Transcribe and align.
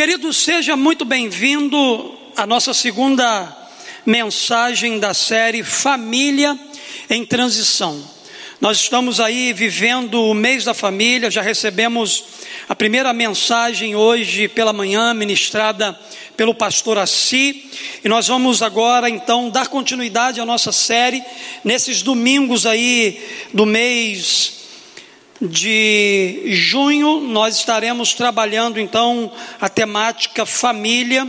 Querido, 0.00 0.32
seja 0.32 0.78
muito 0.78 1.04
bem-vindo 1.04 2.14
à 2.34 2.46
nossa 2.46 2.72
segunda 2.72 3.54
mensagem 4.06 4.98
da 4.98 5.12
série 5.12 5.62
Família 5.62 6.58
em 7.10 7.22
Transição. 7.22 8.02
Nós 8.62 8.78
estamos 8.78 9.20
aí 9.20 9.52
vivendo 9.52 10.14
o 10.24 10.32
mês 10.32 10.64
da 10.64 10.72
família, 10.72 11.30
já 11.30 11.42
recebemos 11.42 12.24
a 12.66 12.74
primeira 12.74 13.12
mensagem 13.12 13.94
hoje 13.94 14.48
pela 14.48 14.72
manhã, 14.72 15.12
ministrada 15.12 15.92
pelo 16.34 16.54
pastor 16.54 16.96
Assi, 16.96 17.70
e 18.02 18.08
nós 18.08 18.26
vamos 18.26 18.62
agora 18.62 19.10
então 19.10 19.50
dar 19.50 19.68
continuidade 19.68 20.40
à 20.40 20.46
nossa 20.46 20.72
série 20.72 21.22
nesses 21.62 22.00
domingos 22.00 22.64
aí 22.64 23.22
do 23.52 23.66
mês 23.66 24.59
de 25.40 26.42
junho, 26.48 27.20
nós 27.20 27.56
estaremos 27.56 28.12
trabalhando 28.12 28.78
então 28.78 29.32
a 29.58 29.68
temática 29.68 30.44
família 30.44 31.26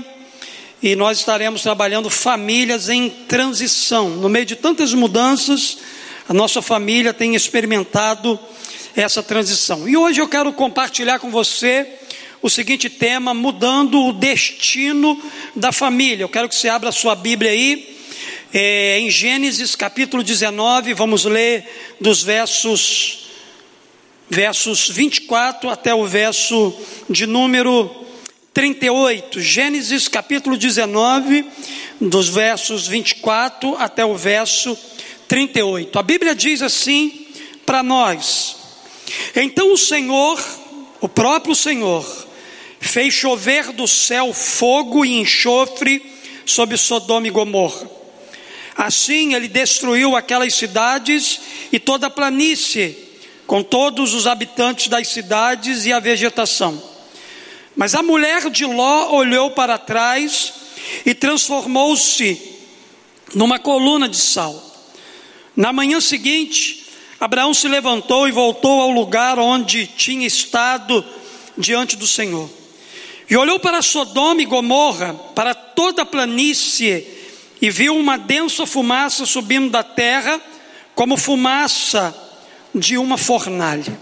e 0.83 0.95
nós 0.95 1.19
estaremos 1.19 1.61
trabalhando 1.61 2.09
famílias 2.09 2.89
em 2.89 3.09
transição. 3.09 4.09
No 4.09 4.27
meio 4.27 4.45
de 4.45 4.55
tantas 4.55 4.93
mudanças, 4.93 5.77
a 6.27 6.33
nossa 6.33 6.61
família 6.61 7.13
tem 7.13 7.35
experimentado 7.35 8.37
essa 8.95 9.23
transição. 9.23 9.87
E 9.87 9.95
hoje 9.95 10.19
eu 10.19 10.27
quero 10.27 10.51
compartilhar 10.51 11.19
com 11.19 11.31
você 11.31 11.87
o 12.41 12.49
seguinte 12.49 12.89
tema: 12.89 13.33
mudando 13.33 14.07
o 14.07 14.11
destino 14.11 15.21
da 15.55 15.71
família. 15.71 16.23
Eu 16.23 16.29
quero 16.29 16.49
que 16.49 16.55
você 16.55 16.67
abra 16.67 16.89
a 16.89 16.93
sua 16.93 17.15
Bíblia 17.15 17.51
aí, 17.51 17.97
é, 18.53 18.99
em 18.99 19.09
Gênesis 19.09 19.73
capítulo 19.75 20.21
19, 20.21 20.93
vamos 20.93 21.23
ler 21.23 21.95
dos 22.01 22.23
versos 22.23 23.20
versos 24.31 24.89
24 24.89 25.69
até 25.69 25.93
o 25.93 26.07
verso 26.07 26.73
de 27.09 27.27
número 27.27 27.93
38. 28.53 29.41
Gênesis 29.41 30.07
capítulo 30.07 30.55
19, 30.55 31.45
dos 31.99 32.29
versos 32.29 32.87
24 32.87 33.75
até 33.75 34.05
o 34.05 34.15
verso 34.15 34.77
38. 35.27 35.99
A 35.99 36.01
Bíblia 36.01 36.33
diz 36.33 36.61
assim 36.61 37.27
para 37.65 37.83
nós: 37.83 38.55
Então 39.35 39.73
o 39.73 39.77
Senhor, 39.77 40.41
o 41.01 41.09
próprio 41.09 41.53
Senhor, 41.53 42.05
fez 42.79 43.13
chover 43.13 43.73
do 43.73 43.85
céu 43.85 44.33
fogo 44.33 45.03
e 45.03 45.19
enxofre 45.19 46.01
sobre 46.45 46.77
Sodoma 46.77 47.27
e 47.27 47.31
Gomorra. 47.31 47.85
Assim 48.77 49.33
ele 49.33 49.49
destruiu 49.49 50.15
aquelas 50.15 50.55
cidades 50.55 51.41
e 51.69 51.77
toda 51.77 52.07
a 52.07 52.09
planície 52.09 53.10
com 53.51 53.61
todos 53.61 54.13
os 54.13 54.27
habitantes 54.27 54.87
das 54.87 55.09
cidades 55.09 55.85
e 55.85 55.91
a 55.91 55.99
vegetação. 55.99 56.81
Mas 57.75 57.93
a 57.93 58.01
mulher 58.01 58.49
de 58.49 58.63
Ló 58.63 59.13
olhou 59.13 59.51
para 59.51 59.77
trás 59.77 60.53
e 61.05 61.13
transformou-se 61.13 62.41
numa 63.35 63.59
coluna 63.59 64.07
de 64.07 64.15
sal. 64.15 64.55
Na 65.53 65.73
manhã 65.73 65.99
seguinte, 65.99 66.85
Abraão 67.19 67.53
se 67.53 67.67
levantou 67.67 68.25
e 68.25 68.31
voltou 68.31 68.79
ao 68.79 68.89
lugar 68.89 69.37
onde 69.37 69.85
tinha 69.85 70.25
estado 70.25 71.03
diante 71.57 71.97
do 71.97 72.07
Senhor. 72.07 72.49
E 73.29 73.35
olhou 73.35 73.59
para 73.59 73.81
Sodoma 73.81 74.41
e 74.41 74.45
Gomorra, 74.45 75.13
para 75.35 75.53
toda 75.53 76.03
a 76.03 76.05
planície, 76.05 77.05
e 77.61 77.69
viu 77.69 77.97
uma 77.97 78.17
densa 78.17 78.65
fumaça 78.65 79.25
subindo 79.25 79.69
da 79.69 79.83
terra, 79.83 80.39
como 80.95 81.17
fumaça 81.17 82.30
de 82.73 82.97
uma 82.97 83.17
fornalha. 83.17 83.99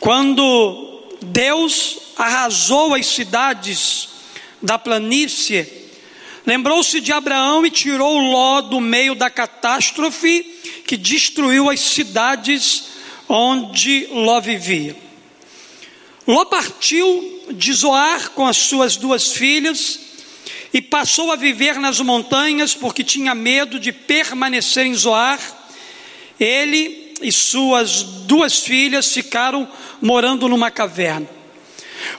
Quando 0.00 1.02
Deus 1.22 1.98
arrasou 2.16 2.94
as 2.94 3.06
cidades 3.06 4.08
da 4.60 4.78
planície, 4.78 5.66
lembrou-se 6.46 7.00
de 7.00 7.12
Abraão 7.12 7.64
e 7.64 7.70
tirou 7.70 8.18
Ló 8.18 8.60
do 8.60 8.80
meio 8.80 9.14
da 9.14 9.30
catástrofe 9.30 10.42
que 10.86 10.96
destruiu 10.96 11.70
as 11.70 11.80
cidades 11.80 12.84
onde 13.28 14.08
Ló 14.10 14.40
vivia. 14.40 14.96
Ló 16.26 16.44
partiu 16.44 17.44
de 17.52 17.72
Zoar 17.72 18.30
com 18.30 18.46
as 18.46 18.56
suas 18.56 18.96
duas 18.96 19.32
filhas 19.32 20.00
e 20.72 20.80
passou 20.80 21.32
a 21.32 21.36
viver 21.36 21.78
nas 21.78 22.00
montanhas 22.00 22.74
porque 22.74 23.04
tinha 23.04 23.34
medo 23.34 23.78
de 23.78 23.92
permanecer 23.92 24.86
em 24.86 24.94
Zoar 24.94 25.61
ele 26.38 27.14
e 27.22 27.30
suas 27.30 28.02
duas 28.02 28.58
filhas 28.58 29.12
ficaram 29.12 29.68
morando 30.00 30.48
numa 30.48 30.70
caverna. 30.70 31.28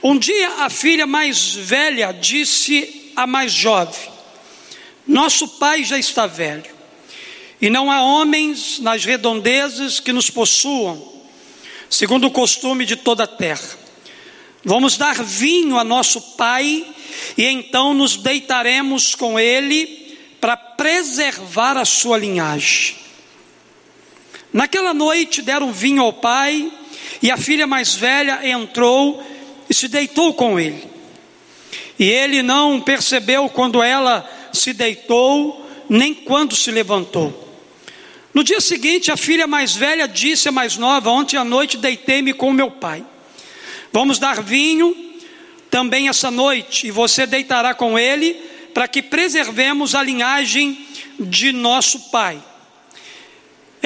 Um 0.02 0.18
dia 0.18 0.48
a 0.60 0.70
filha 0.70 1.06
mais 1.06 1.54
velha 1.54 2.12
disse 2.12 3.12
à 3.14 3.26
mais 3.26 3.52
jovem: 3.52 4.10
Nosso 5.06 5.46
pai 5.58 5.84
já 5.84 5.98
está 5.98 6.26
velho, 6.26 6.70
e 7.60 7.68
não 7.68 7.90
há 7.90 8.02
homens 8.02 8.78
nas 8.80 9.04
redondezas 9.04 10.00
que 10.00 10.12
nos 10.12 10.30
possuam, 10.30 11.12
segundo 11.90 12.26
o 12.26 12.30
costume 12.30 12.84
de 12.84 12.96
toda 12.96 13.24
a 13.24 13.28
terra. 13.28 13.78
Vamos 14.64 14.96
dar 14.96 15.22
vinho 15.22 15.78
a 15.78 15.84
nosso 15.84 16.20
pai, 16.36 16.86
e 17.36 17.44
então 17.44 17.92
nos 17.92 18.16
deitaremos 18.16 19.14
com 19.14 19.38
ele 19.38 20.18
para 20.40 20.56
preservar 20.56 21.76
a 21.76 21.84
sua 21.84 22.16
linhagem. 22.16 23.03
Naquela 24.54 24.94
noite 24.94 25.42
deram 25.42 25.72
vinho 25.72 26.00
ao 26.00 26.12
pai, 26.12 26.72
e 27.20 27.28
a 27.28 27.36
filha 27.36 27.66
mais 27.66 27.96
velha 27.96 28.38
entrou 28.48 29.20
e 29.68 29.74
se 29.74 29.88
deitou 29.88 30.32
com 30.32 30.60
ele. 30.60 30.88
E 31.98 32.08
ele 32.08 32.40
não 32.40 32.80
percebeu 32.80 33.48
quando 33.48 33.82
ela 33.82 34.24
se 34.52 34.72
deitou, 34.72 35.68
nem 35.88 36.14
quando 36.14 36.54
se 36.54 36.70
levantou. 36.70 37.42
No 38.32 38.44
dia 38.44 38.60
seguinte, 38.60 39.10
a 39.10 39.16
filha 39.16 39.48
mais 39.48 39.74
velha 39.74 40.06
disse 40.06 40.48
à 40.48 40.52
mais 40.52 40.76
nova: 40.76 41.10
Ontem 41.10 41.36
à 41.36 41.42
noite 41.42 41.76
deitei-me 41.76 42.32
com 42.32 42.52
meu 42.52 42.70
pai. 42.70 43.04
Vamos 43.92 44.20
dar 44.20 44.40
vinho 44.40 44.94
também 45.68 46.08
essa 46.08 46.30
noite, 46.30 46.86
e 46.86 46.92
você 46.92 47.26
deitará 47.26 47.74
com 47.74 47.98
ele, 47.98 48.34
para 48.72 48.86
que 48.86 49.02
preservemos 49.02 49.96
a 49.96 50.02
linhagem 50.04 50.78
de 51.18 51.50
nosso 51.50 51.98
pai. 52.10 52.40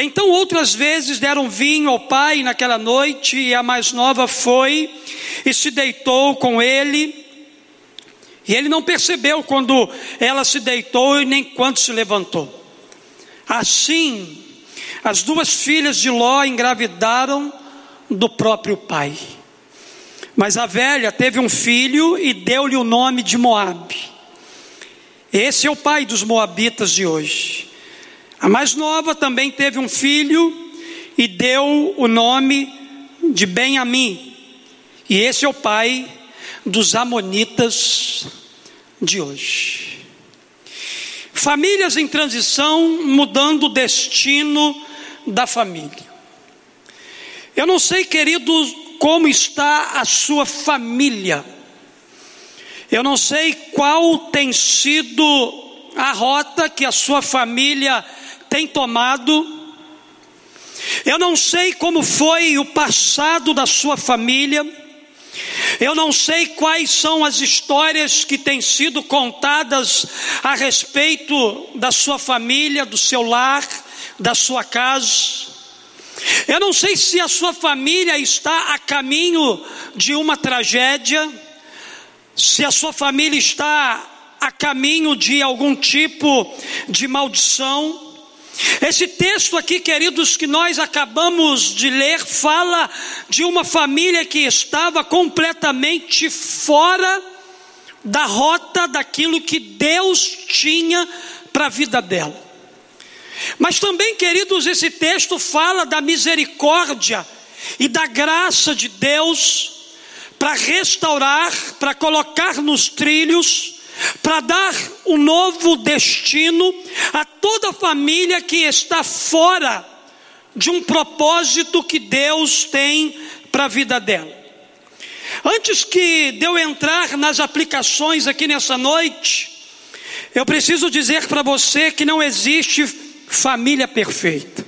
Então 0.00 0.31
outras 0.31 0.72
vezes 0.72 1.19
deram 1.19 1.50
vinho 1.50 1.91
ao 1.91 1.98
pai 1.98 2.44
naquela 2.44 2.78
noite, 2.78 3.36
e 3.36 3.53
a 3.53 3.64
mais 3.64 3.92
nova 3.92 4.28
foi 4.28 4.88
e 5.44 5.53
se 5.53 5.72
deitou 5.72 6.36
com 6.36 6.62
ele. 6.62 7.26
E 8.47 8.54
ele 8.54 8.69
não 8.69 8.81
percebeu 8.81 9.42
quando 9.42 9.91
ela 10.20 10.44
se 10.44 10.60
deitou 10.60 11.20
e 11.20 11.25
nem 11.25 11.42
quando 11.42 11.78
se 11.78 11.92
levantou. 11.92 12.64
Assim, 13.47 14.38
as 15.03 15.22
duas 15.22 15.53
filhas 15.53 15.98
de 15.98 16.10
Ló 16.10 16.44
engravidaram 16.44 17.53
do 18.09 18.28
próprio 18.28 18.76
pai. 18.76 19.12
Mas 20.36 20.56
a 20.56 20.66
velha 20.66 21.10
teve 21.10 21.41
um 21.41 21.48
filho 21.48 22.16
e 22.16 22.32
deu-lhe 22.32 22.76
o 22.76 22.84
nome 22.84 23.22
de 23.22 23.36
Moabe. 23.36 23.97
Esse 25.32 25.66
é 25.66 25.70
o 25.70 25.76
pai 25.76 26.06
dos 26.06 26.22
moabitas 26.22 26.92
de 26.92 27.04
hoje. 27.04 27.67
A 28.41 28.49
mais 28.49 28.75
nova 28.75 29.15
também 29.15 29.50
teve 29.50 29.78
um 29.78 29.88
filho 29.88 30.71
e 31.16 31.26
deu 31.26 31.94
o 31.97 32.06
nome 32.06 32.72
de 33.32 33.44
Benjamim. 33.47 34.37
E 35.10 35.19
esse 35.19 35.44
é 35.44 35.49
o 35.49 35.54
pai 35.54 36.09
dos 36.65 36.94
amonitas 36.94 38.27
de 39.03 39.21
hoje. 39.21 39.98
Famílias 41.32 41.97
em 41.97 42.06
transição 42.06 43.03
mudando 43.04 43.65
o 43.65 43.69
destino 43.69 44.81
da 45.27 45.47
família. 45.47 46.07
Eu 47.57 47.66
não 47.66 47.78
sei, 47.78 48.04
querido, 48.04 48.53
como 49.01 49.27
está 49.27 50.01
a 50.01 50.04
sua 50.04 50.47
família. 50.47 51.45
Eu 52.91 53.03
não 53.03 53.16
sei 53.16 53.53
qual 53.53 54.18
tem 54.30 54.53
sido 54.53 55.24
a 55.97 56.12
rota 56.12 56.68
que 56.68 56.84
a 56.84 56.92
sua 56.92 57.21
família 57.21 58.04
tem 58.48 58.66
tomado. 58.66 59.56
Eu 61.04 61.18
não 61.18 61.36
sei 61.36 61.72
como 61.72 62.03
foi 62.03 62.59
o 62.59 62.65
passado 62.65 63.53
da 63.53 63.66
sua 63.66 63.97
família. 63.97 64.66
Eu 65.80 65.95
não 65.95 66.12
sei 66.12 66.47
quais 66.47 66.91
são 66.91 67.24
as 67.24 67.41
histórias 67.41 68.24
que 68.24 68.36
têm 68.36 68.60
sido 68.60 69.03
contadas 69.03 70.06
a 70.42 70.54
respeito 70.54 71.68
da 71.74 71.92
sua 71.92 72.18
família, 72.18 72.84
do 72.84 72.98
seu 72.98 73.22
lar, 73.22 73.66
da 74.18 74.34
sua 74.34 74.65
casa. 74.65 75.48
Eu 76.48 76.59
não 76.59 76.72
sei 76.72 76.97
se 76.97 77.21
a 77.21 77.28
sua 77.28 77.53
família 77.53 78.18
está 78.18 78.74
a 78.74 78.78
caminho 78.78 79.65
de 79.95 80.15
uma 80.15 80.36
tragédia, 80.36 81.30
se 82.34 82.65
a 82.65 82.71
sua 82.71 82.92
família 82.92 83.39
está 83.39 84.04
a 84.41 84.50
caminho 84.50 85.15
de 85.15 85.42
algum 85.42 85.74
tipo 85.77 86.54
de 86.89 87.06
maldição. 87.06 88.08
Esse 88.80 89.06
texto 89.06 89.56
aqui, 89.56 89.80
queridos, 89.80 90.36
que 90.36 90.47
nós 90.47 90.78
acabamos 90.78 91.74
de 91.74 91.91
ler, 91.91 92.24
fala 92.24 92.91
de 93.28 93.45
uma 93.45 93.65
família 93.65 94.24
que 94.24 94.41
estava 94.41 95.04
completamente 95.04 96.28
fora 96.30 97.22
da 98.04 98.24
rota 98.24 98.86
daquilo 98.89 99.41
que 99.41 99.59
Deus 99.59 100.21
tinha 100.48 101.09
para 101.53 101.66
a 101.66 101.71
vida 101.71 102.00
dela. 102.00 102.48
Mas 103.59 103.78
também, 103.78 104.16
queridos, 104.16 104.66
esse 104.66 104.91
texto 104.91 105.39
fala 105.39 105.84
da 105.84 106.00
misericórdia 106.00 107.27
e 107.78 107.89
da 107.89 108.06
graça 108.06 108.74
de 108.74 108.89
Deus 108.89 109.72
para 110.39 110.54
restaurar, 110.54 111.53
para 111.80 111.95
colocar 111.95 112.54
nos 112.56 112.89
trilhos, 112.89 113.78
para 114.22 114.41
dar 114.41 114.74
um 115.06 115.16
novo 115.16 115.77
destino 115.77 116.74
a 117.12 117.24
toda 117.24 117.72
família 117.72 118.41
que 118.41 118.59
está 118.59 119.03
fora 119.03 119.84
de 120.54 120.71
um 120.71 120.83
propósito 120.83 121.83
que 121.83 121.98
Deus 121.98 122.65
tem 122.65 123.18
para 123.50 123.65
a 123.65 123.68
vida 123.68 123.98
dela. 124.00 124.36
Antes 125.45 125.84
que 125.84 126.33
de 126.33 126.45
eu 126.45 126.59
entrar 126.59 127.16
nas 127.16 127.39
aplicações 127.39 128.27
aqui 128.27 128.47
nessa 128.47 128.77
noite, 128.77 129.59
eu 130.34 130.45
preciso 130.45 130.91
dizer 130.91 131.27
para 131.27 131.42
você 131.42 131.91
que 131.91 132.04
não 132.04 132.22
existe 132.22 132.86
família 133.28 133.86
perfeita. 133.86 134.66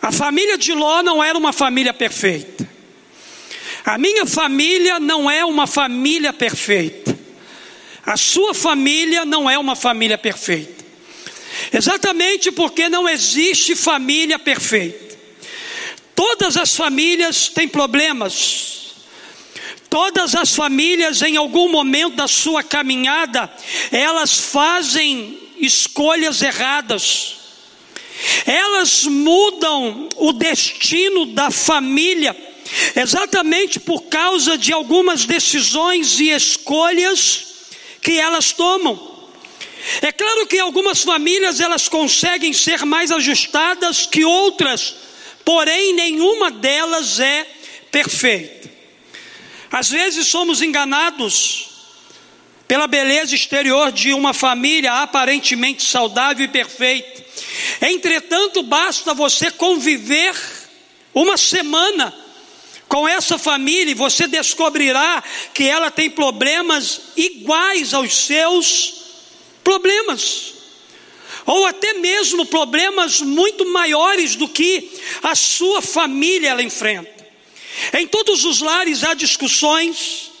A 0.00 0.10
família 0.10 0.56
de 0.56 0.72
Ló 0.72 1.02
não 1.02 1.22
era 1.22 1.36
uma 1.36 1.52
família 1.52 1.92
perfeita. 1.92 2.68
A 3.84 3.98
minha 3.98 4.24
família 4.24 4.98
não 4.98 5.30
é 5.30 5.44
uma 5.44 5.66
família 5.66 6.32
perfeita. 6.32 7.19
A 8.10 8.16
sua 8.16 8.52
família 8.52 9.24
não 9.24 9.48
é 9.48 9.56
uma 9.56 9.76
família 9.76 10.18
perfeita. 10.18 10.84
Exatamente 11.72 12.50
porque 12.50 12.88
não 12.88 13.08
existe 13.08 13.76
família 13.76 14.36
perfeita. 14.36 15.16
Todas 16.12 16.56
as 16.56 16.74
famílias 16.74 17.48
têm 17.50 17.68
problemas. 17.68 18.96
Todas 19.88 20.34
as 20.34 20.52
famílias, 20.52 21.22
em 21.22 21.36
algum 21.36 21.70
momento 21.70 22.16
da 22.16 22.26
sua 22.26 22.64
caminhada, 22.64 23.48
elas 23.92 24.36
fazem 24.36 25.38
escolhas 25.60 26.42
erradas. 26.42 27.36
Elas 28.44 29.04
mudam 29.04 30.08
o 30.16 30.32
destino 30.32 31.26
da 31.26 31.52
família 31.52 32.36
exatamente 32.96 33.78
por 33.78 34.02
causa 34.06 34.58
de 34.58 34.72
algumas 34.72 35.26
decisões 35.26 36.18
e 36.18 36.30
escolhas 36.30 37.49
que 38.02 38.18
elas 38.18 38.52
tomam. 38.52 39.08
É 40.02 40.12
claro 40.12 40.46
que 40.46 40.58
algumas 40.58 41.02
famílias 41.02 41.60
elas 41.60 41.88
conseguem 41.88 42.52
ser 42.52 42.84
mais 42.84 43.10
ajustadas 43.10 44.06
que 44.06 44.24
outras, 44.24 44.94
porém 45.44 45.94
nenhuma 45.94 46.50
delas 46.50 47.18
é 47.18 47.46
perfeita. 47.90 48.70
Às 49.70 49.88
vezes 49.88 50.26
somos 50.26 50.60
enganados 50.60 51.68
pela 52.66 52.86
beleza 52.86 53.34
exterior 53.34 53.90
de 53.90 54.12
uma 54.12 54.32
família 54.32 55.02
aparentemente 55.02 55.82
saudável 55.82 56.44
e 56.44 56.48
perfeita. 56.48 57.24
Entretanto, 57.80 58.62
basta 58.62 59.14
você 59.14 59.50
conviver 59.50 60.34
uma 61.14 61.36
semana 61.36 62.14
com 62.90 63.06
essa 63.06 63.38
família, 63.38 63.94
você 63.94 64.26
descobrirá 64.26 65.22
que 65.54 65.62
ela 65.62 65.92
tem 65.92 66.10
problemas 66.10 67.00
iguais 67.16 67.94
aos 67.94 68.12
seus 68.26 68.94
problemas, 69.62 70.54
ou 71.46 71.66
até 71.66 71.94
mesmo 71.94 72.44
problemas 72.46 73.20
muito 73.20 73.64
maiores 73.66 74.34
do 74.34 74.48
que 74.48 74.90
a 75.22 75.36
sua 75.36 75.80
família 75.80 76.50
ela 76.50 76.64
enfrenta. 76.64 77.14
Em 77.96 78.08
todos 78.08 78.44
os 78.44 78.60
lares 78.60 79.04
há 79.04 79.14
discussões, 79.14 80.32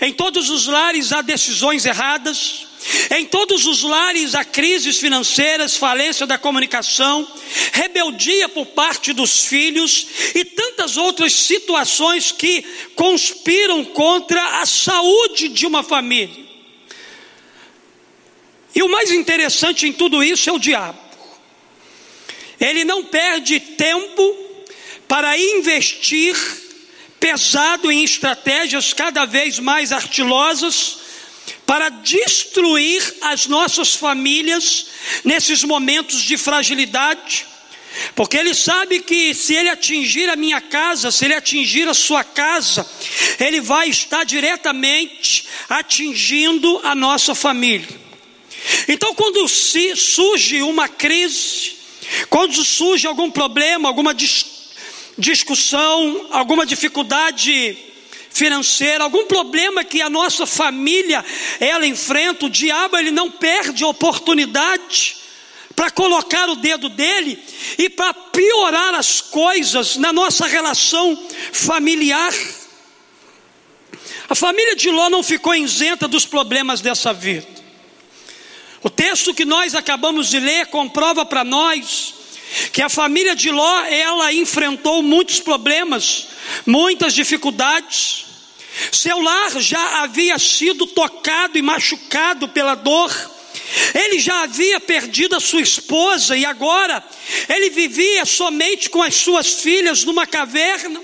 em 0.00 0.14
todos 0.14 0.48
os 0.48 0.66
lares 0.66 1.12
há 1.12 1.20
decisões 1.20 1.84
erradas, 1.84 2.66
em 3.10 3.24
todos 3.24 3.66
os 3.66 3.82
lares 3.82 4.34
há 4.34 4.44
crises 4.44 4.98
financeiras, 4.98 5.76
falência 5.76 6.26
da 6.26 6.36
comunicação, 6.36 7.26
rebeldia 7.72 8.48
por 8.48 8.66
parte 8.66 9.12
dos 9.12 9.44
filhos 9.44 10.06
e 10.34 10.44
tantas 10.44 10.96
outras 10.96 11.32
situações 11.32 12.32
que 12.32 12.62
conspiram 12.94 13.84
contra 13.84 14.60
a 14.60 14.66
saúde 14.66 15.48
de 15.48 15.66
uma 15.66 15.82
família. 15.82 16.44
E 18.74 18.82
o 18.82 18.88
mais 18.88 19.10
interessante 19.12 19.86
em 19.86 19.92
tudo 19.92 20.22
isso 20.22 20.50
é 20.50 20.52
o 20.52 20.58
diabo. 20.58 20.98
Ele 22.60 22.84
não 22.84 23.04
perde 23.04 23.60
tempo 23.60 24.36
para 25.06 25.38
investir 25.38 26.36
pesado 27.20 27.90
em 27.90 28.04
estratégias 28.04 28.92
cada 28.92 29.24
vez 29.24 29.58
mais 29.58 29.92
artilosas 29.92 31.03
para 31.66 31.88
destruir 31.88 33.02
as 33.22 33.46
nossas 33.46 33.94
famílias 33.94 34.86
nesses 35.24 35.64
momentos 35.64 36.20
de 36.22 36.36
fragilidade, 36.36 37.46
porque 38.14 38.36
ele 38.36 38.54
sabe 38.54 39.00
que 39.00 39.34
se 39.34 39.54
ele 39.54 39.68
atingir 39.68 40.28
a 40.28 40.36
minha 40.36 40.60
casa, 40.60 41.10
se 41.10 41.24
ele 41.24 41.34
atingir 41.34 41.88
a 41.88 41.94
sua 41.94 42.24
casa, 42.24 42.88
ele 43.38 43.60
vai 43.60 43.88
estar 43.88 44.24
diretamente 44.24 45.46
atingindo 45.68 46.80
a 46.82 46.94
nossa 46.94 47.34
família. 47.34 47.88
Então, 48.88 49.14
quando 49.14 49.46
surge 49.48 50.62
uma 50.62 50.88
crise, 50.88 51.76
quando 52.28 52.64
surge 52.64 53.06
algum 53.06 53.30
problema, 53.30 53.88
alguma 53.88 54.14
discussão, 55.18 56.28
alguma 56.30 56.66
dificuldade 56.66 57.76
financeira, 58.34 59.04
algum 59.04 59.26
problema 59.26 59.84
que 59.84 60.02
a 60.02 60.10
nossa 60.10 60.44
família 60.44 61.24
ela 61.60 61.86
enfrenta, 61.86 62.46
o 62.46 62.50
diabo 62.50 62.96
ele 62.98 63.12
não 63.12 63.30
perde 63.30 63.84
oportunidade 63.84 65.18
para 65.76 65.88
colocar 65.90 66.48
o 66.50 66.56
dedo 66.56 66.88
dele 66.88 67.38
e 67.78 67.88
para 67.88 68.12
piorar 68.12 68.94
as 68.94 69.20
coisas 69.20 69.96
na 69.96 70.12
nossa 70.12 70.46
relação 70.46 71.16
familiar. 71.52 72.34
A 74.28 74.34
família 74.34 74.74
de 74.74 74.90
Ló 74.90 75.08
não 75.08 75.22
ficou 75.22 75.54
isenta 75.54 76.08
dos 76.08 76.26
problemas 76.26 76.80
dessa 76.80 77.12
vida. 77.12 77.46
O 78.82 78.90
texto 78.90 79.32
que 79.32 79.44
nós 79.44 79.76
acabamos 79.76 80.28
de 80.28 80.40
ler 80.40 80.66
comprova 80.66 81.24
para 81.24 81.44
nós 81.44 82.14
que 82.72 82.82
a 82.82 82.88
família 82.88 83.34
de 83.34 83.50
Ló 83.50 83.84
ela 83.84 84.32
enfrentou 84.32 85.02
muitos 85.02 85.40
problemas, 85.40 86.28
muitas 86.66 87.14
dificuldades. 87.14 88.26
Seu 88.92 89.20
lar 89.20 89.60
já 89.60 90.02
havia 90.02 90.38
sido 90.38 90.86
tocado 90.86 91.56
e 91.56 91.62
machucado 91.62 92.48
pela 92.48 92.74
dor. 92.74 93.12
Ele 93.94 94.18
já 94.18 94.42
havia 94.42 94.80
perdido 94.80 95.36
a 95.36 95.40
sua 95.40 95.60
esposa 95.60 96.36
e 96.36 96.44
agora 96.44 97.02
ele 97.48 97.70
vivia 97.70 98.24
somente 98.24 98.90
com 98.90 99.02
as 99.02 99.14
suas 99.14 99.60
filhas 99.60 100.04
numa 100.04 100.26
caverna. 100.26 101.00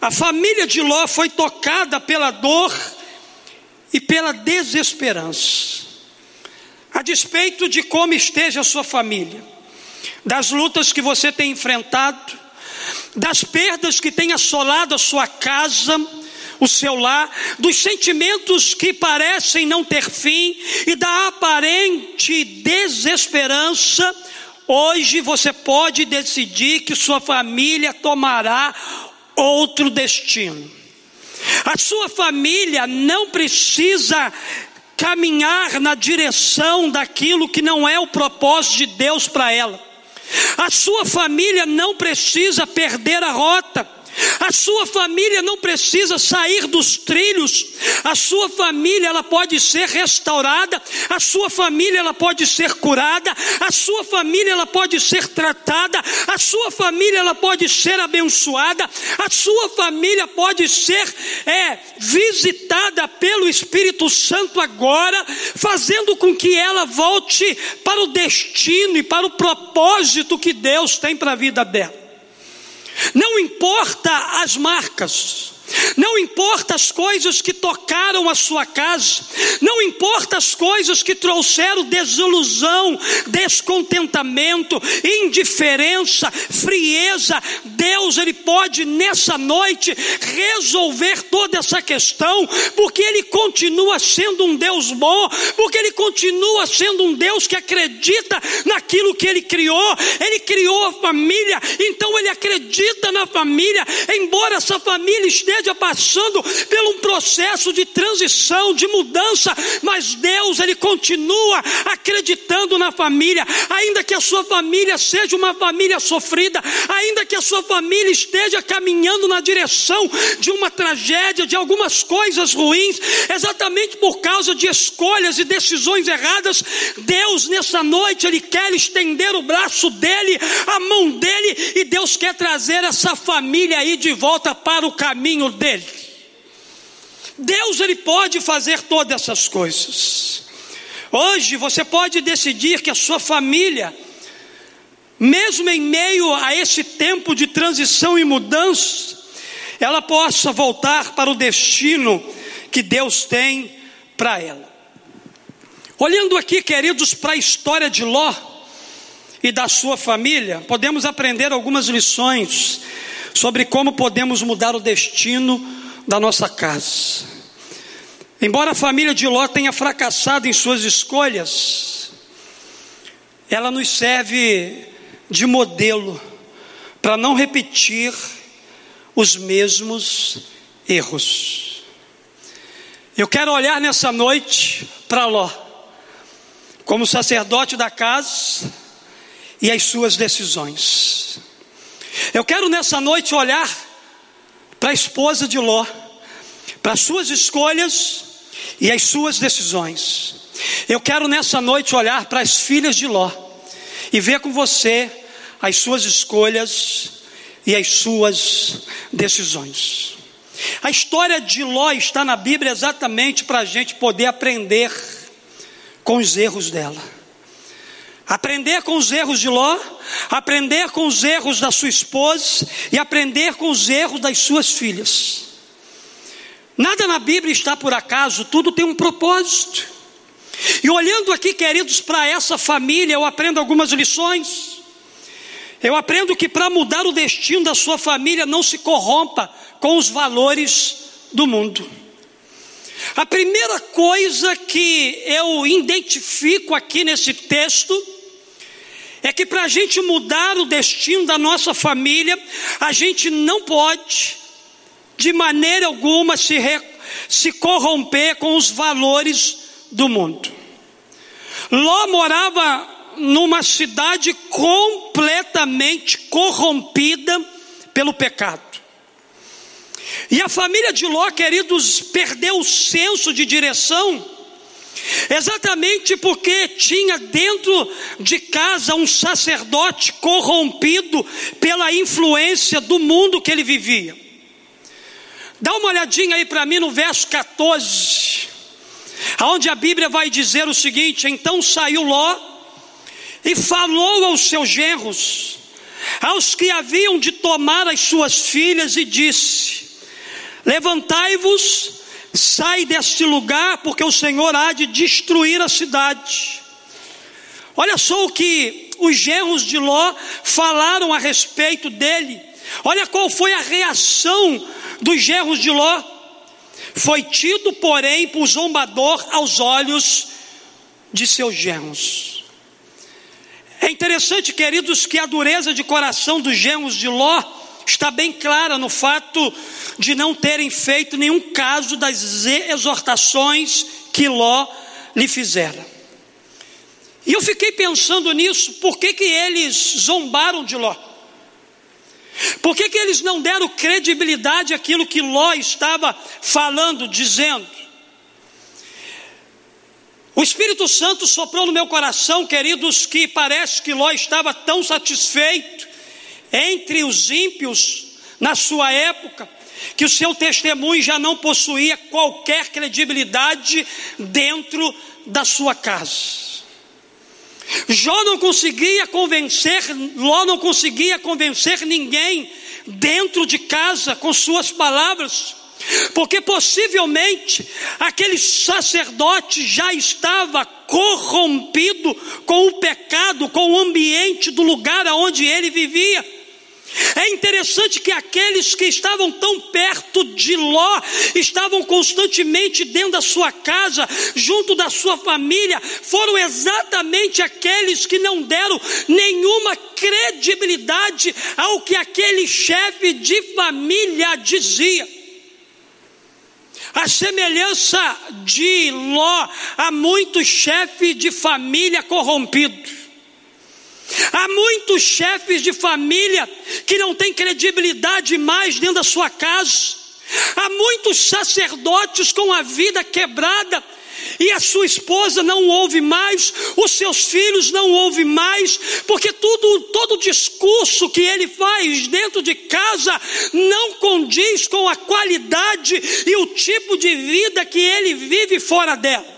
A 0.00 0.10
família 0.10 0.66
de 0.66 0.82
Ló 0.82 1.06
foi 1.06 1.30
tocada 1.30 2.00
pela 2.00 2.30
dor 2.30 2.74
e 3.92 4.00
pela 4.00 4.32
desesperança. 4.32 5.84
A 6.92 7.02
despeito 7.02 7.68
de 7.68 7.82
como 7.82 8.12
esteja 8.12 8.60
a 8.60 8.64
sua 8.64 8.84
família, 8.84 9.42
das 10.24 10.50
lutas 10.50 10.92
que 10.92 11.02
você 11.02 11.30
tem 11.30 11.52
enfrentado, 11.52 12.38
das 13.14 13.44
perdas 13.44 14.00
que 14.00 14.10
tem 14.10 14.32
assolado 14.32 14.94
a 14.94 14.98
sua 14.98 15.26
casa, 15.26 15.98
o 16.60 16.68
seu 16.68 16.94
lar, 16.94 17.30
dos 17.58 17.76
sentimentos 17.76 18.74
que 18.74 18.92
parecem 18.92 19.66
não 19.66 19.84
ter 19.84 20.08
fim 20.08 20.56
e 20.86 20.94
da 20.96 21.28
aparente 21.28 22.44
desesperança, 22.44 24.14
hoje 24.66 25.20
você 25.20 25.52
pode 25.52 26.04
decidir 26.04 26.80
que 26.80 26.94
sua 26.94 27.20
família 27.20 27.92
tomará 27.92 28.74
outro 29.36 29.90
destino. 29.90 30.70
A 31.64 31.76
sua 31.76 32.08
família 32.08 32.86
não 32.86 33.30
precisa 33.30 34.32
caminhar 34.96 35.80
na 35.80 35.94
direção 35.94 36.88
daquilo 36.88 37.48
que 37.48 37.60
não 37.60 37.88
é 37.88 37.98
o 37.98 38.06
propósito 38.06 38.78
de 38.78 38.86
Deus 38.86 39.28
para 39.28 39.52
ela. 39.52 39.83
A 40.56 40.70
sua 40.70 41.04
família 41.04 41.66
não 41.66 41.96
precisa 41.96 42.66
perder 42.66 43.22
a 43.22 43.32
rota, 43.32 43.86
A 44.40 44.52
sua 44.52 44.86
família 44.86 45.42
não 45.42 45.56
precisa 45.56 46.18
sair 46.18 46.66
dos 46.66 46.96
trilhos. 46.96 47.66
A 48.02 48.14
sua 48.14 48.48
família 48.48 49.08
ela 49.08 49.22
pode 49.22 49.58
ser 49.58 49.88
restaurada, 49.88 50.80
a 51.08 51.18
sua 51.18 51.48
família 51.48 51.98
ela 51.98 52.14
pode 52.14 52.46
ser 52.46 52.74
curada, 52.74 53.34
a 53.60 53.72
sua 53.72 54.04
família 54.04 54.52
ela 54.52 54.66
pode 54.66 55.00
ser 55.00 55.28
tratada, 55.28 56.02
a 56.28 56.38
sua 56.38 56.70
família 56.70 57.18
ela 57.18 57.34
pode 57.34 57.68
ser 57.68 57.98
abençoada, 58.00 58.88
a 59.18 59.30
sua 59.30 59.70
família 59.70 60.26
pode 60.26 60.68
ser 60.68 61.14
é, 61.46 61.78
visitada 61.98 63.08
pelo 63.08 63.48
Espírito 63.48 64.10
Santo 64.10 64.60
agora, 64.60 65.24
fazendo 65.56 66.16
com 66.16 66.34
que 66.36 66.54
ela 66.54 66.84
volte 66.84 67.56
para 67.82 68.02
o 68.02 68.08
destino 68.08 68.96
e 68.96 69.02
para 69.02 69.26
o 69.26 69.30
propósito 69.30 70.38
que 70.38 70.52
Deus 70.52 70.98
tem 70.98 71.16
para 71.16 71.32
a 71.32 71.36
vida 71.36 71.64
dela. 71.64 72.03
Não 73.14 73.38
importa 73.38 74.10
as 74.42 74.56
marcas, 74.56 75.53
não 75.96 76.18
importa 76.18 76.74
as 76.74 76.90
coisas 76.90 77.40
que 77.40 77.52
tocaram 77.52 78.28
a 78.28 78.34
sua 78.34 78.66
casa, 78.66 79.22
não 79.60 79.82
importa 79.82 80.36
as 80.36 80.54
coisas 80.54 81.02
que 81.02 81.14
trouxeram 81.14 81.84
desilusão, 81.84 82.98
descontentamento, 83.26 84.80
indiferença, 85.22 86.30
frieza, 86.30 87.42
Deus 87.64 88.18
ele 88.18 88.32
pode 88.32 88.84
nessa 88.84 89.38
noite 89.38 89.96
resolver 90.20 91.22
toda 91.24 91.58
essa 91.58 91.80
questão, 91.80 92.46
porque 92.76 93.02
ele 93.02 93.22
continua 93.24 93.98
sendo 93.98 94.44
um 94.44 94.56
Deus 94.56 94.92
bom, 94.92 95.28
porque 95.56 95.78
ele 95.78 95.92
continua 95.92 96.66
sendo 96.66 97.04
um 97.04 97.14
Deus 97.14 97.46
que 97.46 97.56
acredita 97.56 98.40
naquilo 98.64 99.14
que 99.14 99.26
ele 99.26 99.42
criou. 99.42 99.96
Ele 100.20 100.40
criou 100.40 100.86
a 100.86 100.92
família, 100.92 101.60
então 101.80 102.18
ele 102.18 102.28
acredita 102.28 103.12
na 103.12 103.26
família, 103.26 103.84
embora 104.14 104.56
essa 104.56 104.78
família 104.78 105.26
esteja 105.26 105.63
esteja 105.64 105.74
passando 105.74 106.42
por 106.42 106.84
um 106.88 106.98
processo 106.98 107.72
de 107.72 107.86
transição, 107.86 108.74
de 108.74 108.86
mudança, 108.88 109.56
mas 109.82 110.14
Deus, 110.14 110.60
Ele 110.60 110.74
continua 110.74 111.62
acreditando 111.86 112.76
na 112.76 112.92
família, 112.92 113.46
ainda 113.70 114.04
que 114.04 114.14
a 114.14 114.20
sua 114.20 114.44
família 114.44 114.98
seja 114.98 115.34
uma 115.34 115.54
família 115.54 115.98
sofrida, 115.98 116.62
ainda 116.88 117.24
que 117.24 117.34
a 117.34 117.40
sua 117.40 117.62
família 117.62 118.10
esteja 118.10 118.60
caminhando 118.62 119.26
na 119.26 119.40
direção 119.40 120.10
de 120.38 120.50
uma 120.50 120.70
tragédia, 120.70 121.46
de 121.46 121.56
algumas 121.56 122.02
coisas 122.02 122.52
ruins, 122.52 123.00
exatamente 123.34 123.96
por 123.96 124.18
causa 124.18 124.54
de 124.54 124.66
escolhas 124.66 125.38
e 125.38 125.44
decisões 125.44 126.06
erradas, 126.06 126.62
Deus 126.98 127.48
nessa 127.48 127.82
noite, 127.82 128.26
Ele 128.26 128.40
quer 128.40 128.72
estender 128.74 129.34
o 129.34 129.42
braço 129.42 129.88
dele, 129.90 130.38
a 130.66 130.80
mão 130.80 131.10
dele, 131.12 131.72
e 131.76 131.84
Deus 131.84 132.16
quer 132.16 132.34
trazer 132.34 132.84
essa 132.84 133.16
família 133.16 133.78
aí 133.78 133.96
de 133.96 134.12
volta 134.12 134.54
para 134.54 134.86
o 134.86 134.92
caminho 134.92 135.43
dele. 135.52 135.84
Deus 137.36 137.80
ele 137.80 137.96
pode 137.96 138.40
fazer 138.40 138.80
todas 138.82 139.22
essas 139.22 139.48
coisas. 139.48 140.44
Hoje 141.10 141.56
você 141.56 141.84
pode 141.84 142.20
decidir 142.20 142.80
que 142.80 142.90
a 142.90 142.94
sua 142.94 143.18
família, 143.18 143.94
mesmo 145.18 145.68
em 145.68 145.80
meio 145.80 146.32
a 146.34 146.54
esse 146.54 146.82
tempo 146.82 147.34
de 147.34 147.46
transição 147.46 148.18
e 148.18 148.24
mudança, 148.24 149.22
ela 149.80 150.00
possa 150.02 150.52
voltar 150.52 151.14
para 151.14 151.30
o 151.30 151.34
destino 151.34 152.24
que 152.70 152.82
Deus 152.82 153.24
tem 153.24 153.70
para 154.16 154.40
ela. 154.40 154.72
Olhando 155.98 156.36
aqui, 156.36 156.62
queridos, 156.62 157.14
para 157.14 157.32
a 157.32 157.36
história 157.36 157.88
de 157.88 158.04
Ló 158.04 158.34
e 159.42 159.52
da 159.52 159.68
sua 159.68 159.96
família, 159.96 160.64
podemos 160.66 161.04
aprender 161.04 161.52
algumas 161.52 161.86
lições 161.86 162.80
sobre 163.34 163.64
como 163.64 163.92
podemos 163.92 164.42
mudar 164.42 164.74
o 164.76 164.80
destino 164.80 165.60
da 166.06 166.20
nossa 166.20 166.48
casa. 166.48 167.24
Embora 168.40 168.70
a 168.70 168.74
família 168.74 169.12
de 169.14 169.26
Ló 169.26 169.46
tenha 169.48 169.72
fracassado 169.72 170.46
em 170.46 170.52
suas 170.52 170.82
escolhas, 170.82 172.12
ela 173.50 173.70
nos 173.70 173.88
serve 173.88 174.86
de 175.28 175.46
modelo 175.46 176.20
para 177.02 177.16
não 177.16 177.34
repetir 177.34 178.14
os 179.14 179.36
mesmos 179.36 180.38
erros. 180.88 181.82
Eu 183.16 183.28
quero 183.28 183.52
olhar 183.52 183.80
nessa 183.80 184.12
noite 184.12 184.88
para 185.08 185.26
Ló, 185.26 185.50
como 186.84 187.06
sacerdote 187.06 187.76
da 187.76 187.90
casa 187.90 188.72
e 189.60 189.70
as 189.70 189.82
suas 189.82 190.16
decisões. 190.16 191.53
Eu 192.32 192.44
quero 192.44 192.68
nessa 192.68 193.00
noite 193.00 193.34
olhar 193.34 193.68
para 194.78 194.90
a 194.90 194.94
esposa 194.94 195.48
de 195.48 195.58
Ló, 195.58 195.86
para 196.82 196.92
as 196.92 197.00
suas 197.00 197.30
escolhas 197.30 198.24
e 198.80 198.90
as 198.90 199.02
suas 199.02 199.38
decisões. 199.38 200.36
Eu 200.88 201.00
quero 201.00 201.26
nessa 201.26 201.60
noite 201.60 201.94
olhar 201.96 202.26
para 202.26 202.40
as 202.40 202.60
filhas 202.60 202.96
de 202.96 203.06
Ló 203.06 203.30
e 204.12 204.20
ver 204.20 204.40
com 204.40 204.52
você 204.52 205.10
as 205.60 205.76
suas 205.76 206.04
escolhas 206.04 207.10
e 207.66 207.74
as 207.74 207.88
suas 207.88 208.82
decisões. 209.12 210.14
A 210.82 210.90
história 210.90 211.40
de 211.40 211.64
Ló 211.64 211.90
está 211.92 212.24
na 212.24 212.36
Bíblia 212.36 212.70
exatamente 212.70 213.44
para 213.44 213.60
a 213.60 213.64
gente 213.64 213.94
poder 213.94 214.26
aprender 214.26 214.92
com 216.04 216.18
os 216.18 216.36
erros 216.36 216.70
dela. 216.70 217.02
Aprender 218.26 218.82
com 218.82 218.96
os 218.96 219.12
erros 219.12 219.38
de 219.38 219.48
Ló, 219.48 219.78
aprender 220.30 220.90
com 220.90 221.06
os 221.06 221.22
erros 221.22 221.60
da 221.60 221.70
sua 221.70 221.90
esposa 221.90 222.66
e 222.90 222.98
aprender 222.98 223.54
com 223.54 223.68
os 223.70 223.88
erros 223.88 224.20
das 224.20 224.38
suas 224.38 224.70
filhas. 224.70 225.44
Nada 226.76 227.06
na 227.06 227.18
Bíblia 227.18 227.52
está 227.52 227.76
por 227.76 227.92
acaso, 227.92 228.46
tudo 228.46 228.72
tem 228.72 228.84
um 228.84 228.94
propósito. 228.94 229.86
E 230.82 230.88
olhando 230.88 231.32
aqui, 231.32 231.52
queridos, 231.52 232.00
para 232.00 232.26
essa 232.26 232.56
família, 232.56 233.14
eu 233.14 233.24
aprendo 233.24 233.60
algumas 233.60 233.90
lições. 233.90 234.82
Eu 235.82 235.94
aprendo 235.94 236.34
que 236.34 236.48
para 236.48 236.70
mudar 236.70 237.04
o 237.04 237.12
destino 237.12 237.64
da 237.64 237.74
sua 237.74 237.98
família, 237.98 238.46
não 238.46 238.62
se 238.62 238.78
corrompa 238.78 239.52
com 239.80 239.98
os 239.98 240.08
valores 240.08 240.96
do 241.30 241.46
mundo. 241.46 241.88
A 243.16 243.26
primeira 243.26 243.80
coisa 243.80 244.56
que 244.56 245.22
eu 245.26 245.66
identifico 245.66 246.74
aqui 246.74 247.04
nesse 247.04 247.34
texto 247.34 248.13
é 249.24 249.32
que 249.32 249.46
para 249.46 249.62
a 249.62 249.68
gente 249.68 250.02
mudar 250.02 250.58
o 250.58 250.66
destino 250.66 251.24
da 251.24 251.38
nossa 251.38 251.72
família, 251.72 252.38
a 252.78 252.92
gente 252.92 253.30
não 253.30 253.62
pode, 253.62 254.36
de 255.16 255.32
maneira 255.32 255.86
alguma, 255.86 256.36
se, 256.36 256.58
re, 256.58 256.78
se 257.26 257.50
corromper 257.52 258.36
com 258.36 258.54
os 258.54 258.70
valores 258.70 259.56
do 259.90 260.10
mundo. 260.10 260.52
Ló 261.70 262.06
morava 262.08 263.14
numa 263.16 263.62
cidade 263.62 264.34
completamente 264.50 266.18
corrompida 266.28 267.40
pelo 267.94 268.12
pecado. 268.12 268.60
E 270.30 270.42
a 270.42 270.50
família 270.50 270.92
de 270.92 271.06
Ló, 271.06 271.30
queridos, 271.30 272.02
perdeu 272.02 272.58
o 272.58 272.64
senso 272.64 273.32
de 273.32 273.46
direção 273.46 274.33
Exatamente 275.28 276.16
porque 276.16 276.68
tinha 276.68 277.18
dentro 277.18 277.92
de 278.20 278.38
casa 278.38 278.94
um 278.94 279.06
sacerdote 279.06 280.12
corrompido 280.14 281.24
pela 281.60 281.92
influência 281.92 282.80
do 282.80 282.98
mundo 282.98 283.40
que 283.40 283.50
ele 283.50 283.64
vivia. 283.64 284.16
Dá 285.60 285.74
uma 285.76 285.88
olhadinha 285.88 286.36
aí 286.36 286.44
para 286.44 286.66
mim 286.66 286.78
no 286.78 286.90
verso 286.90 287.26
14, 287.28 288.48
aonde 289.38 289.68
a 289.68 289.74
Bíblia 289.74 290.08
vai 290.08 290.28
dizer 290.28 290.68
o 290.68 290.74
seguinte: 290.74 291.26
Então 291.26 291.62
saiu 291.62 292.02
Ló 292.02 292.38
e 293.44 293.54
falou 293.54 294.26
aos 294.26 294.42
seus 294.48 294.68
genros, 294.68 295.58
aos 296.20 296.54
que 296.54 296.70
haviam 296.70 297.18
de 297.18 297.32
tomar 297.32 297.88
as 297.88 298.00
suas 298.00 298.38
filhas, 298.46 298.96
e 298.96 299.04
disse: 299.04 299.90
Levantai-vos 300.64 302.03
Sai 302.34 302.84
deste 302.84 303.24
lugar, 303.24 303.78
porque 303.78 304.02
o 304.02 304.10
Senhor 304.10 304.56
há 304.56 304.72
de 304.72 304.86
destruir 304.86 305.62
a 305.62 305.68
cidade. 305.68 306.60
Olha 307.76 307.96
só 307.96 308.26
o 308.26 308.32
que 308.32 308.90
os 308.98 309.16
genros 309.16 309.62
de 309.62 309.78
Ló 309.78 310.14
falaram 310.42 311.12
a 311.12 311.18
respeito 311.18 311.88
dele. 311.88 312.40
Olha 312.82 313.06
qual 313.06 313.30
foi 313.30 313.52
a 313.52 313.60
reação 313.60 314.66
dos 315.00 315.22
genros 315.22 315.60
de 315.60 315.70
Ló. 315.70 316.02
Foi 316.96 317.22
tido, 317.22 317.72
porém, 317.74 318.26
por 318.26 318.46
zombador 318.46 319.24
aos 319.30 319.60
olhos 319.60 320.28
de 321.12 321.28
seus 321.28 321.54
genros. 321.54 322.44
É 323.80 323.90
interessante, 323.90 324.52
queridos, 324.52 325.06
que 325.06 325.18
a 325.18 325.26
dureza 325.26 325.72
de 325.72 325.84
coração 325.84 326.40
dos 326.40 326.56
genros 326.56 326.96
de 326.96 327.06
Ló 327.06 327.42
está 327.86 328.10
bem 328.10 328.32
clara 328.32 328.78
no 328.78 328.88
fato 328.88 329.52
de 329.98 330.14
não 330.14 330.34
terem 330.34 330.70
feito 330.70 331.16
nenhum 331.16 331.40
caso 331.52 331.96
das 331.96 332.46
exortações 332.46 333.86
que 334.12 334.28
Ló 334.28 334.66
lhe 335.14 335.28
fizera. 335.28 335.86
E 337.26 337.32
eu 337.32 337.40
fiquei 337.40 337.72
pensando 337.72 338.32
nisso, 338.32 338.74
por 338.74 338.98
que, 338.98 339.14
que 339.14 339.24
eles 339.24 339.74
zombaram 339.98 340.64
de 340.64 340.76
Ló? 340.76 340.94
Por 342.60 342.74
que, 342.74 342.88
que 342.88 342.98
eles 342.98 343.20
não 343.20 343.40
deram 343.40 343.68
credibilidade 343.68 344.74
àquilo 344.74 345.06
que 345.06 345.22
Ló 345.22 345.52
estava 345.54 346.16
falando, 346.42 347.08
dizendo? 347.08 347.66
O 350.34 350.42
Espírito 350.42 350.88
Santo 350.88 351.26
soprou 351.26 351.64
no 351.64 351.72
meu 351.72 351.86
coração, 351.86 352.46
queridos, 352.46 353.06
que 353.06 353.28
parece 353.28 353.80
que 353.80 353.94
Ló 353.94 354.10
estava 354.10 354.52
tão 354.52 354.82
satisfeito 354.82 355.93
entre 356.54 357.02
os 357.02 357.32
ímpios 357.32 358.06
na 358.38 358.54
sua 358.54 358.92
época, 358.92 359.48
que 359.96 360.04
o 360.04 360.08
seu 360.08 360.34
testemunho 360.34 361.02
já 361.02 361.18
não 361.18 361.36
possuía 361.36 361.96
qualquer 361.96 362.68
credibilidade 362.68 363.84
dentro 364.16 364.94
da 365.26 365.44
sua 365.44 365.74
casa. 365.74 366.54
Jó 367.88 368.24
não 368.24 368.38
conseguia 368.38 369.06
convencer, 369.06 369.82
Ló 370.16 370.44
não 370.44 370.58
conseguia 370.58 371.18
convencer 371.18 371.84
ninguém 371.84 372.50
dentro 372.86 373.46
de 373.46 373.58
casa 373.58 374.14
com 374.14 374.32
suas 374.32 374.70
palavras, 374.70 375.56
porque 376.14 376.40
possivelmente 376.40 377.66
aquele 377.98 378.38
sacerdote 378.38 379.66
já 379.66 379.92
estava 379.92 380.64
corrompido 380.64 382.14
com 382.46 382.68
o 382.68 382.72
pecado, 382.74 383.48
com 383.48 383.72
o 383.72 383.78
ambiente 383.78 384.50
do 384.50 384.62
lugar 384.62 385.06
onde 385.08 385.44
ele 385.44 385.70
vivia. 385.70 386.43
É 387.16 387.28
interessante 387.30 388.00
que 388.00 388.12
aqueles 388.12 388.74
que 388.74 388.84
estavam 388.84 389.32
tão 389.32 389.60
perto 389.60 390.24
de 390.24 390.56
Ló, 390.56 391.00
estavam 391.34 391.82
constantemente 391.82 392.84
dentro 392.84 393.12
da 393.12 393.20
sua 393.20 393.50
casa, 393.50 394.08
junto 394.36 394.74
da 394.74 394.88
sua 394.88 395.16
família, 395.16 395.80
foram 395.80 396.38
exatamente 396.38 397.42
aqueles 397.42 398.06
que 398.06 398.18
não 398.18 398.42
deram 398.42 398.80
nenhuma 399.08 399.74
credibilidade 399.76 401.34
ao 401.56 401.80
que 401.80 401.96
aquele 401.96 402.46
chefe 402.46 403.12
de 403.14 403.42
família 403.54 404.36
dizia. 404.36 405.08
A 406.94 407.08
semelhança 407.08 408.16
de 408.44 408.92
Ló 408.92 409.48
a 409.76 409.90
muitos 409.90 410.46
chefes 410.46 411.16
de 411.16 411.32
família 411.32 412.04
corrompidos. 412.04 413.03
Há 414.32 414.48
muitos 414.48 415.02
chefes 415.02 415.62
de 415.62 415.72
família 415.72 416.48
que 416.86 416.98
não 416.98 417.14
têm 417.14 417.32
credibilidade 417.32 418.36
mais 418.38 418.78
dentro 418.78 418.96
da 418.96 419.04
sua 419.04 419.30
casa. 419.30 420.04
Há 420.56 420.68
muitos 420.70 421.18
sacerdotes 421.28 422.32
com 422.32 422.52
a 422.52 422.62
vida 422.62 423.04
quebrada 423.04 423.82
e 424.38 424.50
a 424.52 424.60
sua 424.60 424.86
esposa 424.86 425.42
não 425.42 425.66
ouve 425.68 426.00
mais, 426.00 426.52
os 426.76 426.92
seus 426.92 427.24
filhos 427.26 427.70
não 427.70 427.90
ouvem 427.90 428.24
mais, 428.24 428.78
porque 429.06 429.32
tudo, 429.32 429.80
todo 429.92 430.18
discurso 430.18 431.10
que 431.10 431.20
ele 431.20 431.46
faz 431.48 432.06
dentro 432.08 432.42
de 432.42 432.54
casa 432.54 433.20
não 433.52 433.94
condiz 433.94 434.66
com 434.66 434.88
a 434.88 434.96
qualidade 434.96 436.00
e 436.26 436.36
o 436.36 436.46
tipo 436.46 436.96
de 436.96 437.14
vida 437.14 437.64
que 437.64 437.80
ele 437.80 438.14
vive 438.14 438.60
fora 438.60 438.94
dela. 438.94 439.33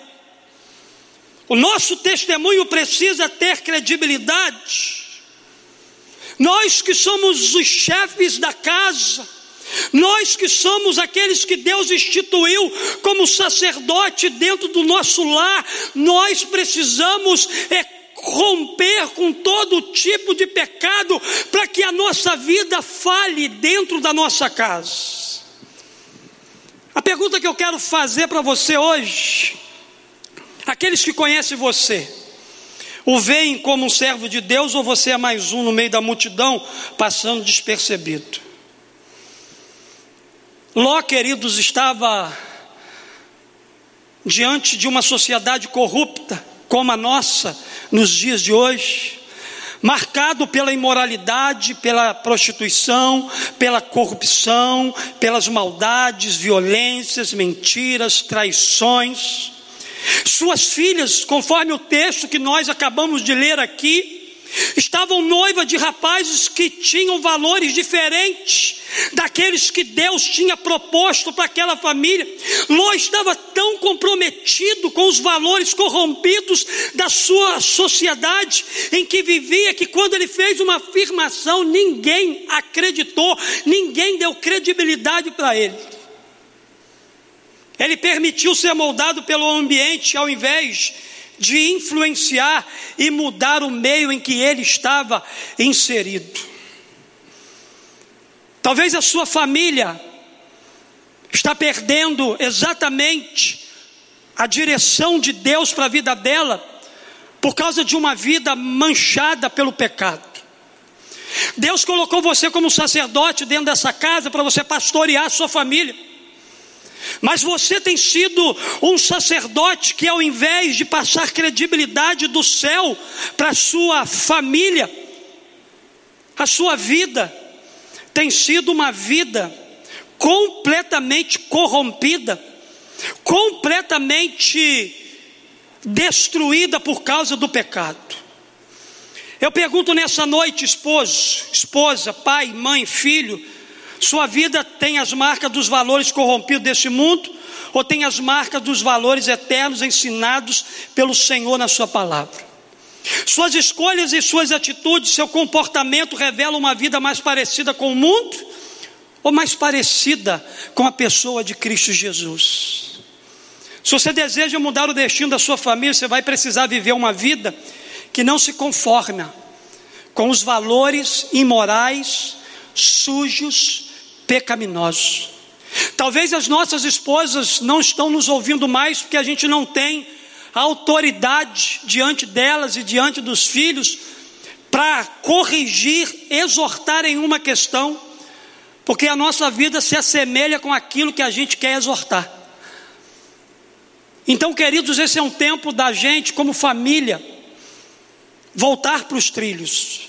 O 1.49 1.55
nosso 1.55 1.97
testemunho 1.99 2.67
precisa 2.67 3.29
ter 3.29 3.61
credibilidade. 3.61 5.07
Nós 6.39 6.83
que 6.83 6.93
somos 6.93 7.55
os 7.55 7.67
chefes 7.67 8.39
da 8.39 8.53
casa, 8.53 9.27
nós 9.93 10.37
que 10.37 10.49
somos 10.49 10.99
aqueles 10.99 11.45
que 11.45 11.57
Deus 11.57 11.91
instituiu 11.91 12.71
como 13.01 13.27
sacerdote 13.27 14.29
dentro 14.29 14.69
do 14.69 14.83
nosso 14.83 15.23
lar, 15.25 15.65
nós 15.95 16.45
precisamos 16.45 17.49
é, 17.71 17.87
romper 18.17 19.09
com 19.09 19.33
todo 19.33 19.93
tipo 19.93 20.35
de 20.35 20.47
pecado 20.49 21.21
para 21.51 21.67
que 21.69 21.83
a 21.83 21.93
nossa 21.93 22.37
vida 22.37 22.83
fale 22.83 23.49
dentro 23.49 24.01
da 24.01 24.13
nossa 24.13 24.51
casa. 24.51 25.37
A 26.93 27.01
pergunta 27.01 27.41
que 27.41 27.47
eu 27.47 27.55
quero 27.55 27.79
fazer 27.79 28.27
para 28.27 28.43
você 28.43 28.77
hoje 28.77 29.66
Aqueles 30.67 31.05
que 31.05 31.13
conhecem 31.13 31.57
você, 31.57 32.13
o 33.05 33.21
veem 33.21 33.57
como 33.57 33.87
um 33.87 33.91
servo 33.91 34.29
de 34.29 34.41
Deus 34.41 34.75
ou 34.75 34.83
você 34.83 35.13
é 35.13 35.17
mais 35.17 35.53
um 35.53 35.63
no 35.63 35.71
meio 35.71 35.89
da 35.89 36.01
multidão, 36.01 36.61
passando 36.99 37.45
despercebido? 37.45 38.41
Ló, 40.75 41.01
queridos, 41.03 41.57
estava 41.59 42.37
diante 44.25 44.77
de 44.77 44.89
uma 44.89 45.03
sociedade 45.03 45.69
corrupta, 45.69 46.45
como 46.69 46.91
a 46.91 46.97
nossa, 46.97 47.57
nos 47.93 48.11
dias 48.11 48.43
de 48.43 48.53
hoje, 48.53 49.21
marcado 49.81 50.49
pela 50.49 50.73
imoralidade, 50.73 51.77
pela 51.77 52.13
prostituição, 52.13 53.31
pela 53.57 53.81
corrupção, 53.81 54.93
pelas 55.21 55.47
maldades, 55.47 56.35
violências, 56.35 57.33
mentiras, 57.33 58.21
traições. 58.21 59.56
Suas 60.25 60.73
filhas, 60.73 61.25
conforme 61.25 61.73
o 61.73 61.79
texto 61.79 62.29
que 62.29 62.39
nós 62.39 62.69
acabamos 62.69 63.23
de 63.23 63.35
ler 63.35 63.59
aqui, 63.59 64.17
estavam 64.77 65.23
noivas 65.23 65.67
de 65.67 65.77
rapazes 65.77 66.49
que 66.49 66.71
tinham 66.71 67.21
valores 67.21 67.75
diferentes 67.75 68.77
daqueles 69.13 69.71
que 69.71 69.85
Deus 69.85 70.23
tinha 70.23 70.57
proposto 70.57 71.33
para 71.33 71.45
aquela 71.45 71.77
família. 71.77 72.27
Ló 72.69 72.93
estava 72.93 73.35
tão 73.35 73.79
comprometido 73.79 74.91
com 74.91 75.09
os 75.09 75.19
valores 75.19 75.75
corrompidos 75.75 76.67
da 76.95 77.09
sua 77.09 77.61
sociedade 77.61 78.65
em 78.93 79.05
que 79.05 79.23
vivia 79.23 79.75
que 79.75 79.87
quando 79.87 80.15
ele 80.15 80.29
fez 80.29 80.61
uma 80.61 80.77
afirmação, 80.77 81.65
ninguém 81.65 82.45
acreditou, 82.49 83.39
ninguém 83.65 84.19
deu 84.19 84.35
credibilidade 84.35 85.31
para 85.33 85.57
ele. 85.57 85.96
Ele 87.79 87.97
permitiu 87.97 88.55
ser 88.55 88.75
moldado 88.75 89.23
pelo 89.23 89.49
ambiente 89.49 90.17
ao 90.17 90.29
invés 90.29 90.95
de 91.39 91.73
influenciar 91.73 92.67
e 92.99 93.11
mudar 93.11 93.63
o 93.63 93.71
meio 93.71 94.11
em 94.11 94.19
que 94.19 94.35
ele 94.35 94.63
estava 94.63 95.23
inserido. 95.59 96.41
Talvez 98.63 98.95
a 98.95 99.03
sua 99.03 99.27
família 99.27 100.01
está 101.33 101.55
perdendo 101.55 102.37
exatamente 102.39 103.67
a 104.37 104.47
direção 104.47 105.19
de 105.19 105.33
Deus 105.33 105.73
para 105.73 105.85
a 105.85 105.89
vida 105.89 106.15
dela 106.15 106.65
por 107.41 107.55
causa 107.55 107.85
de 107.85 107.95
uma 107.97 108.15
vida 108.15 108.57
manchada 108.57 109.49
pelo 109.49 109.73
pecado. 109.73 110.37
Deus 111.57 111.85
colocou 111.85 112.23
você 112.23 112.51
como 112.51 112.71
sacerdote 112.71 113.45
dentro 113.45 113.67
dessa 113.67 113.93
casa 113.93 114.31
para 114.31 114.43
você 114.43 114.65
pastorear 114.65 115.27
a 115.27 115.31
sua 115.31 115.49
família. 115.49 115.95
Mas 117.21 117.43
você 117.43 117.81
tem 117.81 117.97
sido 117.97 118.57
um 118.83 118.99
sacerdote 118.99 119.95
que, 119.95 120.09
ao 120.09 120.21
invés 120.21 120.77
de 120.77 120.85
passar 120.85 121.31
credibilidade 121.31 122.27
do 122.27 122.43
céu 122.43 122.97
para 123.37 123.51
a 123.51 123.55
sua 123.55 124.07
família, 124.07 124.91
a 126.37 126.47
sua 126.47 126.77
vida 126.77 127.35
tem 128.13 128.31
sido 128.31 128.73
uma 128.73 128.93
vida 128.93 129.53
completamente 130.19 131.39
corrompida, 131.39 132.43
completamente 133.23 134.95
destruída 135.85 136.81
por 136.81 137.03
causa 137.03 137.37
do 137.37 137.49
pecado. 137.49 138.17
Eu 139.41 139.53
pergunto 139.53 139.93
nessa 139.93 140.25
noite, 140.25 140.65
esposo, 140.65 141.45
esposa, 141.53 142.13
pai, 142.13 142.47
mãe, 142.49 142.87
filho, 142.87 143.43
sua 144.01 144.27
vida 144.27 144.63
tem 144.63 144.99
as 144.99 145.13
marcas 145.13 145.51
dos 145.51 145.69
valores 145.69 146.11
corrompidos 146.11 146.63
desse 146.63 146.89
mundo, 146.89 147.31
ou 147.73 147.85
tem 147.85 148.05
as 148.05 148.19
marcas 148.19 148.63
dos 148.63 148.81
valores 148.81 149.29
eternos 149.29 149.83
ensinados 149.83 150.65
pelo 150.95 151.15
Senhor 151.15 151.59
na 151.59 151.69
Sua 151.69 151.87
palavra? 151.87 152.47
Suas 153.25 153.55
escolhas 153.55 154.13
e 154.13 154.21
suas 154.21 154.51
atitudes, 154.51 155.13
seu 155.13 155.29
comportamento 155.29 156.17
revelam 156.17 156.59
uma 156.59 156.75
vida 156.75 156.99
mais 156.99 157.21
parecida 157.21 157.73
com 157.73 157.93
o 157.93 157.97
mundo 157.97 158.37
ou 159.23 159.31
mais 159.31 159.55
parecida 159.55 160.45
com 160.75 160.87
a 160.87 160.93
pessoa 160.93 161.45
de 161.45 161.55
Cristo 161.55 161.93
Jesus? 161.93 162.97
Se 163.85 163.93
você 163.93 164.13
deseja 164.13 164.59
mudar 164.59 164.91
o 164.91 164.95
destino 164.95 165.31
da 165.31 165.39
sua 165.39 165.57
família, 165.57 165.95
você 165.95 166.09
vai 166.09 166.21
precisar 166.21 166.67
viver 166.67 166.93
uma 166.93 167.13
vida 167.13 167.55
que 168.13 168.25
não 168.25 168.39
se 168.39 168.55
conforma 168.55 169.33
com 170.13 170.29
os 170.29 170.43
valores 170.43 171.29
imorais, 171.33 172.37
sujos, 172.75 173.86
pecaminosos. 174.27 175.31
Talvez 175.97 176.33
as 176.33 176.49
nossas 176.49 176.85
esposas 176.85 177.61
não 177.61 177.81
estão 177.81 178.11
nos 178.11 178.29
ouvindo 178.29 178.67
mais 178.69 179.01
porque 179.01 179.17
a 179.17 179.23
gente 179.23 179.47
não 179.47 179.65
tem 179.65 180.07
autoridade 180.55 181.81
diante 181.85 182.25
delas 182.25 182.77
e 182.77 182.83
diante 182.83 183.21
dos 183.21 183.47
filhos 183.47 183.99
para 184.71 185.05
corrigir, 185.05 186.27
exortar 186.31 187.05
em 187.05 187.17
uma 187.17 187.39
questão, 187.39 188.01
porque 188.85 189.07
a 189.07 189.17
nossa 189.17 189.51
vida 189.51 189.81
se 189.81 189.97
assemelha 189.97 190.59
com 190.59 190.73
aquilo 190.73 191.13
que 191.13 191.23
a 191.23 191.31
gente 191.31 191.57
quer 191.57 191.77
exortar. 191.77 192.31
Então, 194.29 194.53
queridos, 194.53 194.99
esse 194.99 195.19
é 195.19 195.23
um 195.23 195.31
tempo 195.31 195.73
da 195.73 195.93
gente, 195.93 196.33
como 196.33 196.53
família, 196.53 197.25
voltar 198.55 199.05
para 199.05 199.17
os 199.17 199.31
trilhos, 199.31 200.09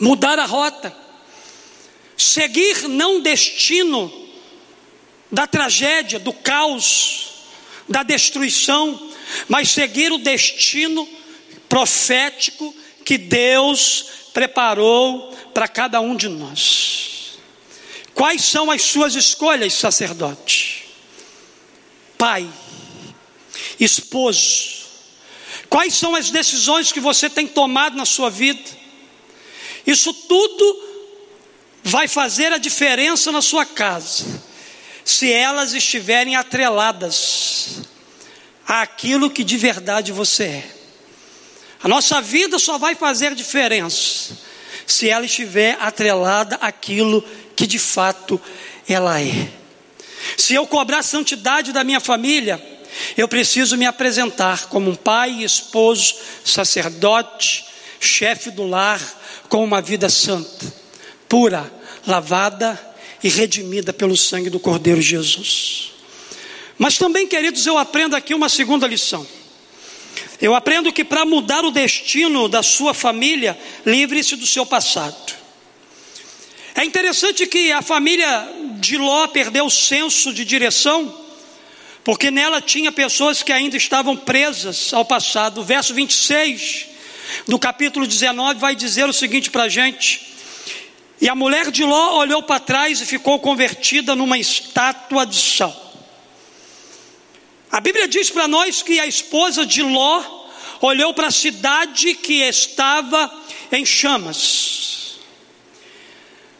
mudar 0.00 0.38
a 0.38 0.44
rota 0.44 1.01
Seguir 2.22 2.86
não 2.86 3.20
destino 3.20 4.12
da 5.30 5.44
tragédia, 5.44 6.20
do 6.20 6.32
caos, 6.32 7.30
da 7.88 8.04
destruição, 8.04 9.10
mas 9.48 9.70
seguir 9.70 10.12
o 10.12 10.18
destino 10.18 11.08
profético 11.68 12.72
que 13.04 13.18
Deus 13.18 14.06
preparou 14.32 15.36
para 15.52 15.66
cada 15.66 16.00
um 16.00 16.14
de 16.14 16.28
nós. 16.28 17.32
Quais 18.14 18.42
são 18.44 18.70
as 18.70 18.82
suas 18.82 19.16
escolhas, 19.16 19.74
sacerdote? 19.74 20.86
Pai, 22.16 22.48
esposo, 23.80 24.84
quais 25.68 25.92
são 25.94 26.14
as 26.14 26.30
decisões 26.30 26.92
que 26.92 27.00
você 27.00 27.28
tem 27.28 27.48
tomado 27.48 27.96
na 27.96 28.04
sua 28.04 28.30
vida? 28.30 28.62
Isso 29.84 30.14
tudo 30.14 30.91
vai 31.82 32.06
fazer 32.06 32.52
a 32.52 32.58
diferença 32.58 33.32
na 33.32 33.42
sua 33.42 33.64
casa, 33.66 34.24
se 35.04 35.32
elas 35.32 35.74
estiverem 35.74 36.36
atreladas 36.36 37.80
àquilo 38.66 39.30
que 39.30 39.42
de 39.42 39.56
verdade 39.56 40.12
você 40.12 40.44
é. 40.44 40.64
A 41.82 41.88
nossa 41.88 42.20
vida 42.20 42.58
só 42.58 42.78
vai 42.78 42.94
fazer 42.94 43.34
diferença 43.34 44.38
se 44.86 45.08
ela 45.08 45.24
estiver 45.24 45.76
atrelada 45.80 46.56
àquilo 46.56 47.24
que 47.56 47.66
de 47.66 47.78
fato 47.78 48.40
ela 48.88 49.20
é. 49.20 49.48
Se 50.36 50.54
eu 50.54 50.66
cobrar 50.66 51.02
santidade 51.02 51.72
da 51.72 51.82
minha 51.82 52.00
família, 52.00 52.62
eu 53.16 53.26
preciso 53.26 53.76
me 53.76 53.86
apresentar 53.86 54.66
como 54.66 54.90
um 54.90 54.94
pai, 54.94 55.42
esposo, 55.42 56.14
sacerdote, 56.44 57.64
chefe 57.98 58.50
do 58.50 58.66
lar, 58.66 59.00
com 59.48 59.62
uma 59.64 59.80
vida 59.80 60.08
santa, 60.08 60.72
pura, 61.32 61.72
lavada 62.06 62.78
e 63.24 63.28
redimida 63.30 63.90
pelo 63.90 64.14
sangue 64.14 64.50
do 64.50 64.60
Cordeiro 64.60 65.00
Jesus. 65.00 65.92
Mas 66.76 66.98
também, 66.98 67.26
queridos, 67.26 67.64
eu 67.64 67.78
aprendo 67.78 68.14
aqui 68.14 68.34
uma 68.34 68.50
segunda 68.50 68.86
lição. 68.86 69.26
Eu 70.42 70.54
aprendo 70.54 70.92
que 70.92 71.02
para 71.02 71.24
mudar 71.24 71.64
o 71.64 71.70
destino 71.70 72.50
da 72.50 72.62
sua 72.62 72.92
família, 72.92 73.58
livre-se 73.86 74.36
do 74.36 74.46
seu 74.46 74.66
passado. 74.66 75.32
É 76.74 76.84
interessante 76.84 77.46
que 77.46 77.72
a 77.72 77.80
família 77.80 78.46
de 78.78 78.98
Ló 78.98 79.26
perdeu 79.26 79.64
o 79.64 79.70
senso 79.70 80.34
de 80.34 80.44
direção, 80.44 81.18
porque 82.04 82.30
nela 82.30 82.60
tinha 82.60 82.92
pessoas 82.92 83.42
que 83.42 83.52
ainda 83.52 83.78
estavam 83.78 84.14
presas 84.14 84.92
ao 84.92 85.06
passado. 85.06 85.62
O 85.62 85.64
verso 85.64 85.94
26 85.94 86.88
do 87.48 87.58
capítulo 87.58 88.06
19 88.06 88.60
vai 88.60 88.76
dizer 88.76 89.08
o 89.08 89.14
seguinte 89.14 89.50
para 89.50 89.62
a 89.62 89.68
gente: 89.70 90.31
E 91.22 91.28
a 91.28 91.36
mulher 91.36 91.70
de 91.70 91.84
Ló 91.84 92.18
olhou 92.18 92.42
para 92.42 92.58
trás 92.58 93.00
e 93.00 93.06
ficou 93.06 93.38
convertida 93.38 94.16
numa 94.16 94.36
estátua 94.36 95.24
de 95.24 95.38
sal. 95.38 95.94
A 97.70 97.80
Bíblia 97.80 98.08
diz 98.08 98.28
para 98.28 98.48
nós 98.48 98.82
que 98.82 98.98
a 98.98 99.06
esposa 99.06 99.64
de 99.64 99.84
Ló 99.84 100.20
olhou 100.80 101.14
para 101.14 101.28
a 101.28 101.30
cidade 101.30 102.16
que 102.16 102.42
estava 102.42 103.32
em 103.70 103.86
chamas. 103.86 105.20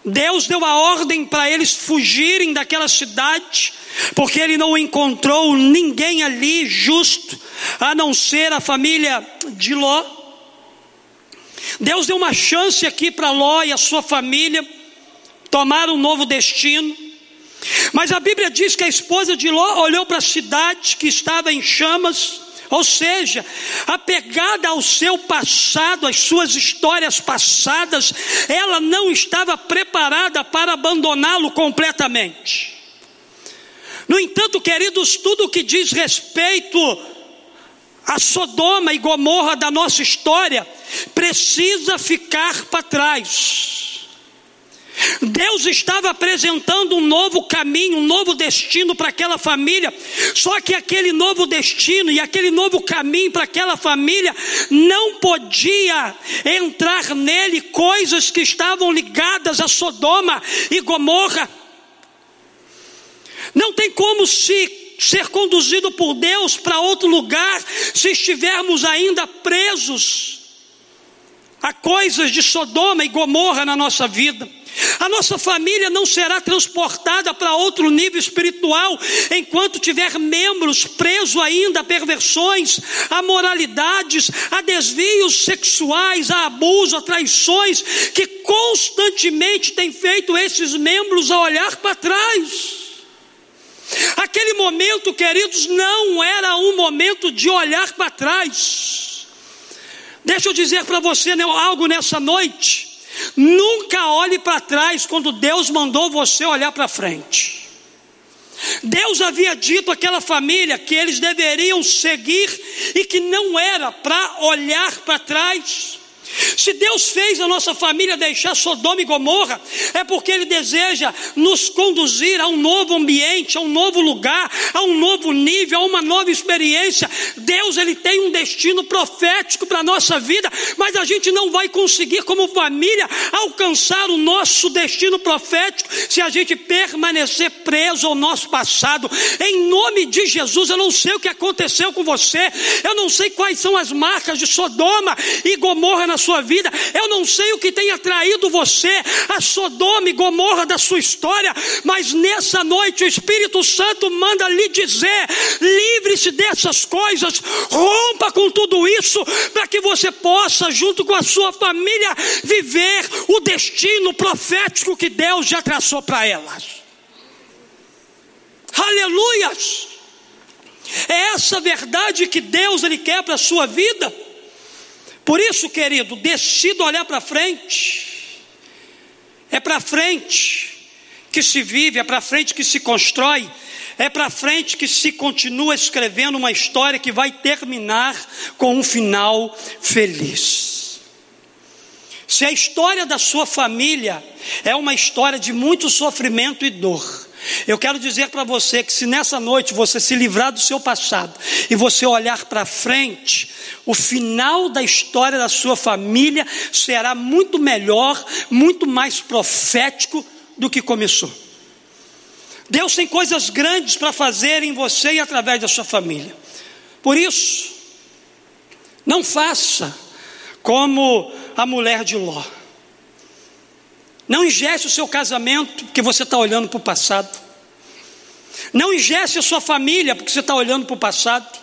Deus 0.04 0.46
deu 0.46 0.64
a 0.64 0.76
ordem 0.76 1.24
para 1.24 1.50
eles 1.50 1.74
fugirem 1.74 2.52
daquela 2.52 2.86
cidade, 2.86 3.72
porque 4.14 4.38
ele 4.38 4.56
não 4.56 4.78
encontrou 4.78 5.56
ninguém 5.56 6.22
ali 6.22 6.68
justo, 6.68 7.36
a 7.80 7.96
não 7.96 8.14
ser 8.14 8.52
a 8.52 8.60
família 8.60 9.26
de 9.54 9.74
Ló. 9.74 10.21
Deus 11.80 12.06
deu 12.06 12.16
uma 12.16 12.32
chance 12.32 12.86
aqui 12.86 13.10
para 13.10 13.30
Ló 13.30 13.62
e 13.62 13.72
a 13.72 13.76
sua 13.76 14.02
família 14.02 14.66
tomar 15.50 15.88
um 15.90 15.98
novo 15.98 16.24
destino. 16.24 16.96
Mas 17.92 18.10
a 18.10 18.18
Bíblia 18.18 18.50
diz 18.50 18.74
que 18.74 18.84
a 18.84 18.88
esposa 18.88 19.36
de 19.36 19.50
Ló 19.50 19.82
olhou 19.82 20.04
para 20.04 20.18
a 20.18 20.22
cidade 20.22 20.96
que 20.96 21.08
estava 21.08 21.52
em 21.52 21.62
chamas, 21.62 22.40
ou 22.70 22.82
seja, 22.82 23.44
apegada 23.86 24.68
ao 24.68 24.82
seu 24.82 25.18
passado, 25.18 26.06
às 26.06 26.16
suas 26.16 26.54
histórias 26.54 27.20
passadas, 27.20 28.12
ela 28.48 28.80
não 28.80 29.10
estava 29.10 29.56
preparada 29.56 30.42
para 30.42 30.72
abandoná-lo 30.72 31.50
completamente. 31.50 32.72
No 34.08 34.18
entanto, 34.18 34.60
queridos, 34.60 35.16
tudo 35.16 35.44
o 35.44 35.48
que 35.48 35.62
diz 35.62 35.92
respeito 35.92 36.78
a 38.06 38.18
Sodoma 38.18 38.92
e 38.92 38.98
Gomorra 38.98 39.56
da 39.56 39.70
nossa 39.70 40.02
história 40.02 40.66
precisa 41.14 41.98
ficar 41.98 42.64
para 42.66 42.82
trás. 42.82 43.82
Deus 45.22 45.66
estava 45.66 46.10
apresentando 46.10 46.96
um 46.96 47.00
novo 47.00 47.44
caminho, 47.44 47.98
um 47.98 48.06
novo 48.06 48.34
destino 48.34 48.94
para 48.94 49.08
aquela 49.08 49.38
família. 49.38 49.92
Só 50.34 50.60
que 50.60 50.74
aquele 50.74 51.12
novo 51.12 51.46
destino 51.46 52.10
e 52.10 52.20
aquele 52.20 52.50
novo 52.50 52.82
caminho 52.82 53.30
para 53.30 53.44
aquela 53.44 53.76
família 53.76 54.34
não 54.70 55.14
podia 55.14 56.14
entrar 56.44 57.14
nele 57.14 57.62
coisas 57.62 58.30
que 58.30 58.42
estavam 58.42 58.92
ligadas 58.92 59.60
a 59.60 59.68
Sodoma 59.68 60.42
e 60.70 60.80
Gomorra. 60.80 61.48
Não 63.54 63.72
tem 63.72 63.90
como 63.90 64.26
se 64.26 64.81
ser 64.98 65.28
conduzido 65.28 65.90
por 65.92 66.14
Deus 66.14 66.56
para 66.56 66.80
outro 66.80 67.08
lugar 67.08 67.62
se 67.94 68.10
estivermos 68.10 68.84
ainda 68.84 69.26
presos 69.26 70.40
a 71.62 71.72
coisas 71.72 72.30
de 72.30 72.42
Sodoma 72.42 73.04
e 73.04 73.08
Gomorra 73.08 73.64
na 73.64 73.76
nossa 73.76 74.08
vida. 74.08 74.48
A 74.98 75.08
nossa 75.08 75.36
família 75.38 75.90
não 75.90 76.06
será 76.06 76.40
transportada 76.40 77.34
para 77.34 77.54
outro 77.54 77.90
nível 77.90 78.18
espiritual 78.18 78.98
enquanto 79.30 79.78
tiver 79.78 80.18
membros 80.18 80.84
presos 80.84 81.40
ainda 81.40 81.80
a 81.80 81.84
perversões, 81.84 82.80
a 83.10 83.22
moralidades, 83.22 84.30
a 84.50 84.62
desvios 84.62 85.44
sexuais, 85.44 86.30
a 86.30 86.46
abuso, 86.46 86.96
a 86.96 87.02
traições, 87.02 87.82
que 88.14 88.26
constantemente 88.26 89.72
tem 89.72 89.92
feito 89.92 90.36
esses 90.36 90.74
membros 90.74 91.30
a 91.30 91.40
olhar 91.40 91.76
para 91.76 91.94
trás. 91.94 92.81
Aquele 94.16 94.54
momento, 94.54 95.12
queridos, 95.12 95.66
não 95.66 96.22
era 96.22 96.56
um 96.56 96.76
momento 96.76 97.30
de 97.30 97.48
olhar 97.50 97.92
para 97.92 98.10
trás. 98.10 99.26
Deixa 100.24 100.48
eu 100.48 100.52
dizer 100.52 100.84
para 100.84 101.00
você 101.00 101.34
né, 101.34 101.44
algo 101.44 101.86
nessa 101.86 102.20
noite. 102.20 102.92
Nunca 103.36 104.06
olhe 104.08 104.38
para 104.38 104.60
trás 104.60 105.04
quando 105.04 105.32
Deus 105.32 105.68
mandou 105.68 106.10
você 106.10 106.44
olhar 106.44 106.72
para 106.72 106.88
frente. 106.88 107.62
Deus 108.82 109.20
havia 109.20 109.56
dito 109.56 109.90
àquela 109.90 110.20
família 110.20 110.78
que 110.78 110.94
eles 110.94 111.18
deveriam 111.18 111.82
seguir 111.82 112.48
e 112.94 113.04
que 113.04 113.20
não 113.20 113.58
era 113.58 113.90
para 113.90 114.36
olhar 114.44 114.92
para 115.00 115.18
trás. 115.18 115.98
Se 116.56 116.72
Deus 116.72 117.08
fez 117.08 117.40
a 117.40 117.48
nossa 117.48 117.74
família 117.74 118.16
deixar 118.16 118.54
Sodoma 118.54 119.00
e 119.00 119.04
Gomorra, 119.04 119.60
é 119.94 120.04
porque 120.04 120.32
Ele 120.32 120.44
deseja 120.44 121.12
nos 121.36 121.68
conduzir 121.68 122.40
a 122.40 122.48
um 122.48 122.56
novo 122.56 122.94
ambiente, 122.94 123.58
a 123.58 123.60
um 123.60 123.68
novo 123.68 124.00
lugar, 124.00 124.50
a 124.72 124.82
um 124.82 124.98
novo 124.98 125.32
nível, 125.32 125.80
a 125.80 125.84
uma 125.84 126.02
nova 126.02 126.30
experiência. 126.30 127.10
Deus 127.36 127.76
Ele 127.76 127.94
tem 127.94 128.20
um 128.20 128.30
destino 128.30 128.84
profético 128.84 129.66
para 129.66 129.80
a 129.80 129.82
nossa 129.82 130.18
vida, 130.18 130.50
mas 130.76 130.96
a 130.96 131.04
gente 131.04 131.30
não 131.30 131.50
vai 131.50 131.68
conseguir, 131.68 132.22
como 132.22 132.48
família, 132.48 133.08
alcançar 133.32 134.10
o 134.10 134.16
nosso 134.16 134.70
destino 134.70 135.18
profético 135.18 135.90
se 136.08 136.20
a 136.20 136.28
gente 136.28 136.56
permanecer 136.56 137.50
preso 137.64 138.06
ao 138.06 138.14
nosso 138.14 138.48
passado. 138.48 139.10
Em 139.40 139.68
nome 139.68 140.06
de 140.06 140.26
Jesus, 140.26 140.70
eu 140.70 140.76
não 140.76 140.90
sei 140.90 141.14
o 141.14 141.20
que 141.20 141.28
aconteceu 141.28 141.92
com 141.92 142.04
você, 142.04 142.50
eu 142.84 142.94
não 142.94 143.08
sei 143.08 143.30
quais 143.30 143.58
são 143.58 143.76
as 143.76 143.92
marcas 143.92 144.38
de 144.38 144.46
Sodoma 144.46 145.16
e 145.44 145.56
Gomorra 145.56 146.06
na 146.06 146.16
sua 146.22 146.40
vida. 146.40 146.70
Eu 146.94 147.08
não 147.08 147.24
sei 147.24 147.52
o 147.52 147.58
que 147.58 147.72
tem 147.72 147.90
atraído 147.90 148.48
você 148.50 148.92
a 149.28 149.40
Sodoma 149.40 150.08
e 150.08 150.12
Gomorra 150.12 150.64
da 150.64 150.78
sua 150.78 150.98
história, 150.98 151.52
mas 151.84 152.12
nessa 152.12 152.62
noite 152.62 153.04
o 153.04 153.06
Espírito 153.06 153.62
Santo 153.64 154.10
manda 154.10 154.48
lhe 154.48 154.68
dizer: 154.68 155.28
livre-se 155.60 156.30
dessas 156.30 156.84
coisas, 156.84 157.40
rompa 157.70 158.30
com 158.32 158.50
tudo 158.50 158.86
isso, 158.86 159.24
para 159.52 159.66
que 159.66 159.80
você 159.80 160.10
possa, 160.12 160.70
junto 160.70 161.04
com 161.04 161.14
a 161.14 161.22
sua 161.22 161.52
família, 161.52 162.14
viver 162.44 163.08
o 163.28 163.40
destino 163.40 164.14
profético 164.14 164.96
que 164.96 165.08
Deus 165.08 165.46
já 165.46 165.60
traçou 165.60 166.02
para 166.02 166.26
elas. 166.26 166.82
Aleluias! 168.74 169.88
É 171.08 171.34
essa 171.34 171.60
verdade 171.60 172.26
que 172.26 172.40
Deus 172.40 172.82
ele 172.82 172.98
quer 172.98 173.22
para 173.22 173.34
a 173.34 173.38
sua 173.38 173.66
vida. 173.66 174.12
Por 175.24 175.40
isso, 175.40 175.70
querido, 175.70 176.16
decida 176.16 176.84
olhar 176.84 177.04
para 177.04 177.20
frente. 177.20 178.40
É 179.50 179.60
para 179.60 179.80
frente 179.80 180.90
que 181.30 181.42
se 181.42 181.62
vive, 181.62 181.98
é 181.98 182.04
para 182.04 182.20
frente 182.20 182.54
que 182.54 182.64
se 182.64 182.80
constrói, 182.80 183.48
é 183.98 184.08
para 184.08 184.30
frente 184.30 184.76
que 184.76 184.88
se 184.88 185.12
continua 185.12 185.74
escrevendo 185.74 186.36
uma 186.36 186.50
história 186.50 186.98
que 186.98 187.12
vai 187.12 187.30
terminar 187.30 188.16
com 188.58 188.76
um 188.76 188.82
final 188.82 189.56
feliz. 189.80 191.00
Se 192.26 192.44
a 192.46 192.50
história 192.50 193.04
da 193.04 193.18
sua 193.18 193.44
família 193.44 194.24
é 194.64 194.74
uma 194.74 194.94
história 194.94 195.38
de 195.38 195.52
muito 195.52 195.90
sofrimento 195.90 196.64
e 196.64 196.70
dor, 196.70 197.28
eu 197.66 197.78
quero 197.78 197.98
dizer 197.98 198.28
para 198.28 198.44
você 198.44 198.82
que 198.82 198.92
se 198.92 199.06
nessa 199.06 199.38
noite 199.38 199.74
você 199.74 200.00
se 200.00 200.14
livrar 200.14 200.52
do 200.52 200.60
seu 200.60 200.80
passado 200.80 201.38
e 201.70 201.76
você 201.76 202.06
olhar 202.06 202.44
para 202.46 202.64
frente, 202.64 203.50
o 203.84 203.94
final 203.94 204.68
da 204.68 204.82
história 204.82 205.38
da 205.38 205.48
sua 205.48 205.76
família 205.76 206.46
será 206.72 207.14
muito 207.14 207.58
melhor, 207.58 208.22
muito 208.50 208.86
mais 208.86 209.20
profético 209.20 210.24
do 210.56 210.70
que 210.70 210.82
começou. 210.82 211.32
Deus 212.68 212.94
tem 212.94 213.06
coisas 213.06 213.50
grandes 213.50 213.96
para 213.96 214.12
fazer 214.12 214.62
em 214.62 214.72
você 214.72 215.14
e 215.14 215.20
através 215.20 215.60
da 215.60 215.68
sua 215.68 215.84
família. 215.84 216.34
Por 217.02 217.18
isso, 217.18 217.70
não 219.04 219.22
faça 219.22 219.94
como 220.62 221.32
a 221.56 221.66
mulher 221.66 222.04
de 222.04 222.16
Ló. 222.16 222.42
Não 224.28 224.44
ingesse 224.44 224.86
o 224.86 224.90
seu 224.90 225.06
casamento 225.08 225.84
porque 225.84 226.00
você 226.00 226.22
está 226.22 226.38
olhando 226.38 226.68
para 226.68 226.78
o 226.78 226.80
passado. 226.80 227.38
Não 228.72 228.92
ingesse 228.92 229.38
a 229.38 229.42
sua 229.42 229.60
família 229.60 230.14
porque 230.14 230.30
você 230.30 230.40
está 230.40 230.54
olhando 230.54 230.86
para 230.86 230.94
o 230.94 230.98
passado. 230.98 231.62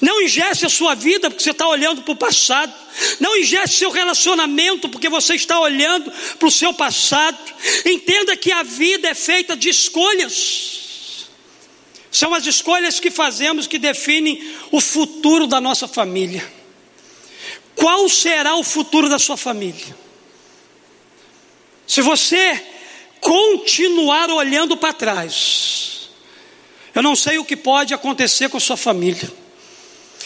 Não 0.00 0.22
ingesse 0.22 0.66
a 0.66 0.68
sua 0.68 0.94
vida 0.94 1.30
porque 1.30 1.42
você 1.42 1.50
está 1.50 1.66
olhando 1.66 2.02
para 2.02 2.12
o 2.12 2.16
passado. 2.16 2.72
Não 3.18 3.36
ingesse 3.38 3.74
seu 3.74 3.90
relacionamento 3.90 4.88
porque 4.88 5.08
você 5.08 5.34
está 5.34 5.58
olhando 5.60 6.12
para 6.38 6.48
o 6.48 6.50
seu 6.50 6.72
passado. 6.74 7.38
Entenda 7.84 8.36
que 8.36 8.52
a 8.52 8.62
vida 8.62 9.08
é 9.08 9.14
feita 9.14 9.56
de 9.56 9.68
escolhas. 9.68 11.26
São 12.10 12.34
as 12.34 12.46
escolhas 12.46 13.00
que 13.00 13.10
fazemos 13.10 13.66
que 13.66 13.78
definem 13.78 14.54
o 14.70 14.80
futuro 14.80 15.46
da 15.46 15.60
nossa 15.60 15.88
família. 15.88 16.46
Qual 17.74 18.08
será 18.08 18.54
o 18.54 18.62
futuro 18.62 19.08
da 19.08 19.18
sua 19.18 19.36
família? 19.36 19.96
Se 21.86 22.00
você 22.02 22.62
continuar 23.20 24.30
olhando 24.30 24.76
para 24.76 24.92
trás, 24.92 25.91
eu 26.94 27.02
não 27.02 27.16
sei 27.16 27.38
o 27.38 27.44
que 27.44 27.56
pode 27.56 27.94
acontecer 27.94 28.48
com 28.48 28.56
a 28.56 28.60
sua 28.60 28.76
família, 28.76 29.30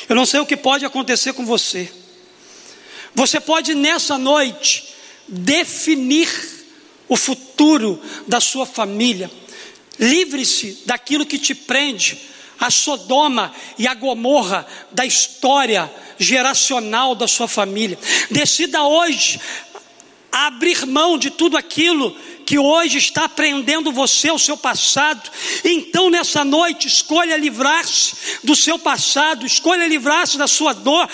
eu 0.09 0.15
não 0.15 0.27
sei 0.27 0.41
o 0.41 0.47
que 0.47 0.57
pode 0.57 0.85
acontecer 0.85 1.33
com 1.33 1.45
você. 1.45 1.91
Você 3.15 3.41
pode 3.41 3.75
nessa 3.75 4.19
noite 4.19 4.95
definir 5.27 6.29
o 7.09 7.17
futuro 7.17 8.01
da 8.27 8.41
sua 8.41 8.67
família. 8.67 9.31
Livre-se 9.99 10.83
daquilo 10.85 11.25
que 11.25 11.39
te 11.39 11.55
prende, 11.55 12.19
a 12.61 12.71
Sodoma 12.71 13.55
e 13.79 13.87
a 13.87 13.95
Gomorra 13.95 14.67
da 14.93 15.07
história 15.07 15.91
geracional 16.19 17.15
da 17.15 17.27
sua 17.27 17.49
família. 17.49 17.99
Decida 18.31 18.83
hoje 18.83 19.41
abrir 20.31 20.85
mão 20.87 21.17
de 21.17 21.31
tudo 21.31 21.57
aquilo 21.57 22.15
que 22.47 22.59
hoje 22.59 22.99
está 22.99 23.29
prendendo 23.29 23.91
você, 23.93 24.31
o 24.31 24.39
seu 24.39 24.57
passado. 24.57 25.29
Então, 25.65 26.09
nessa 26.09 26.45
noite, 26.45 26.87
escolha 26.87 27.37
livrar-se 27.37 28.39
do 28.45 28.55
seu 28.55 28.79
passado, 28.79 29.45
escolha 29.45 29.87
livrar-se 29.89 30.39
da 30.39 30.47
sua 30.47 30.73
dor, 30.73 31.09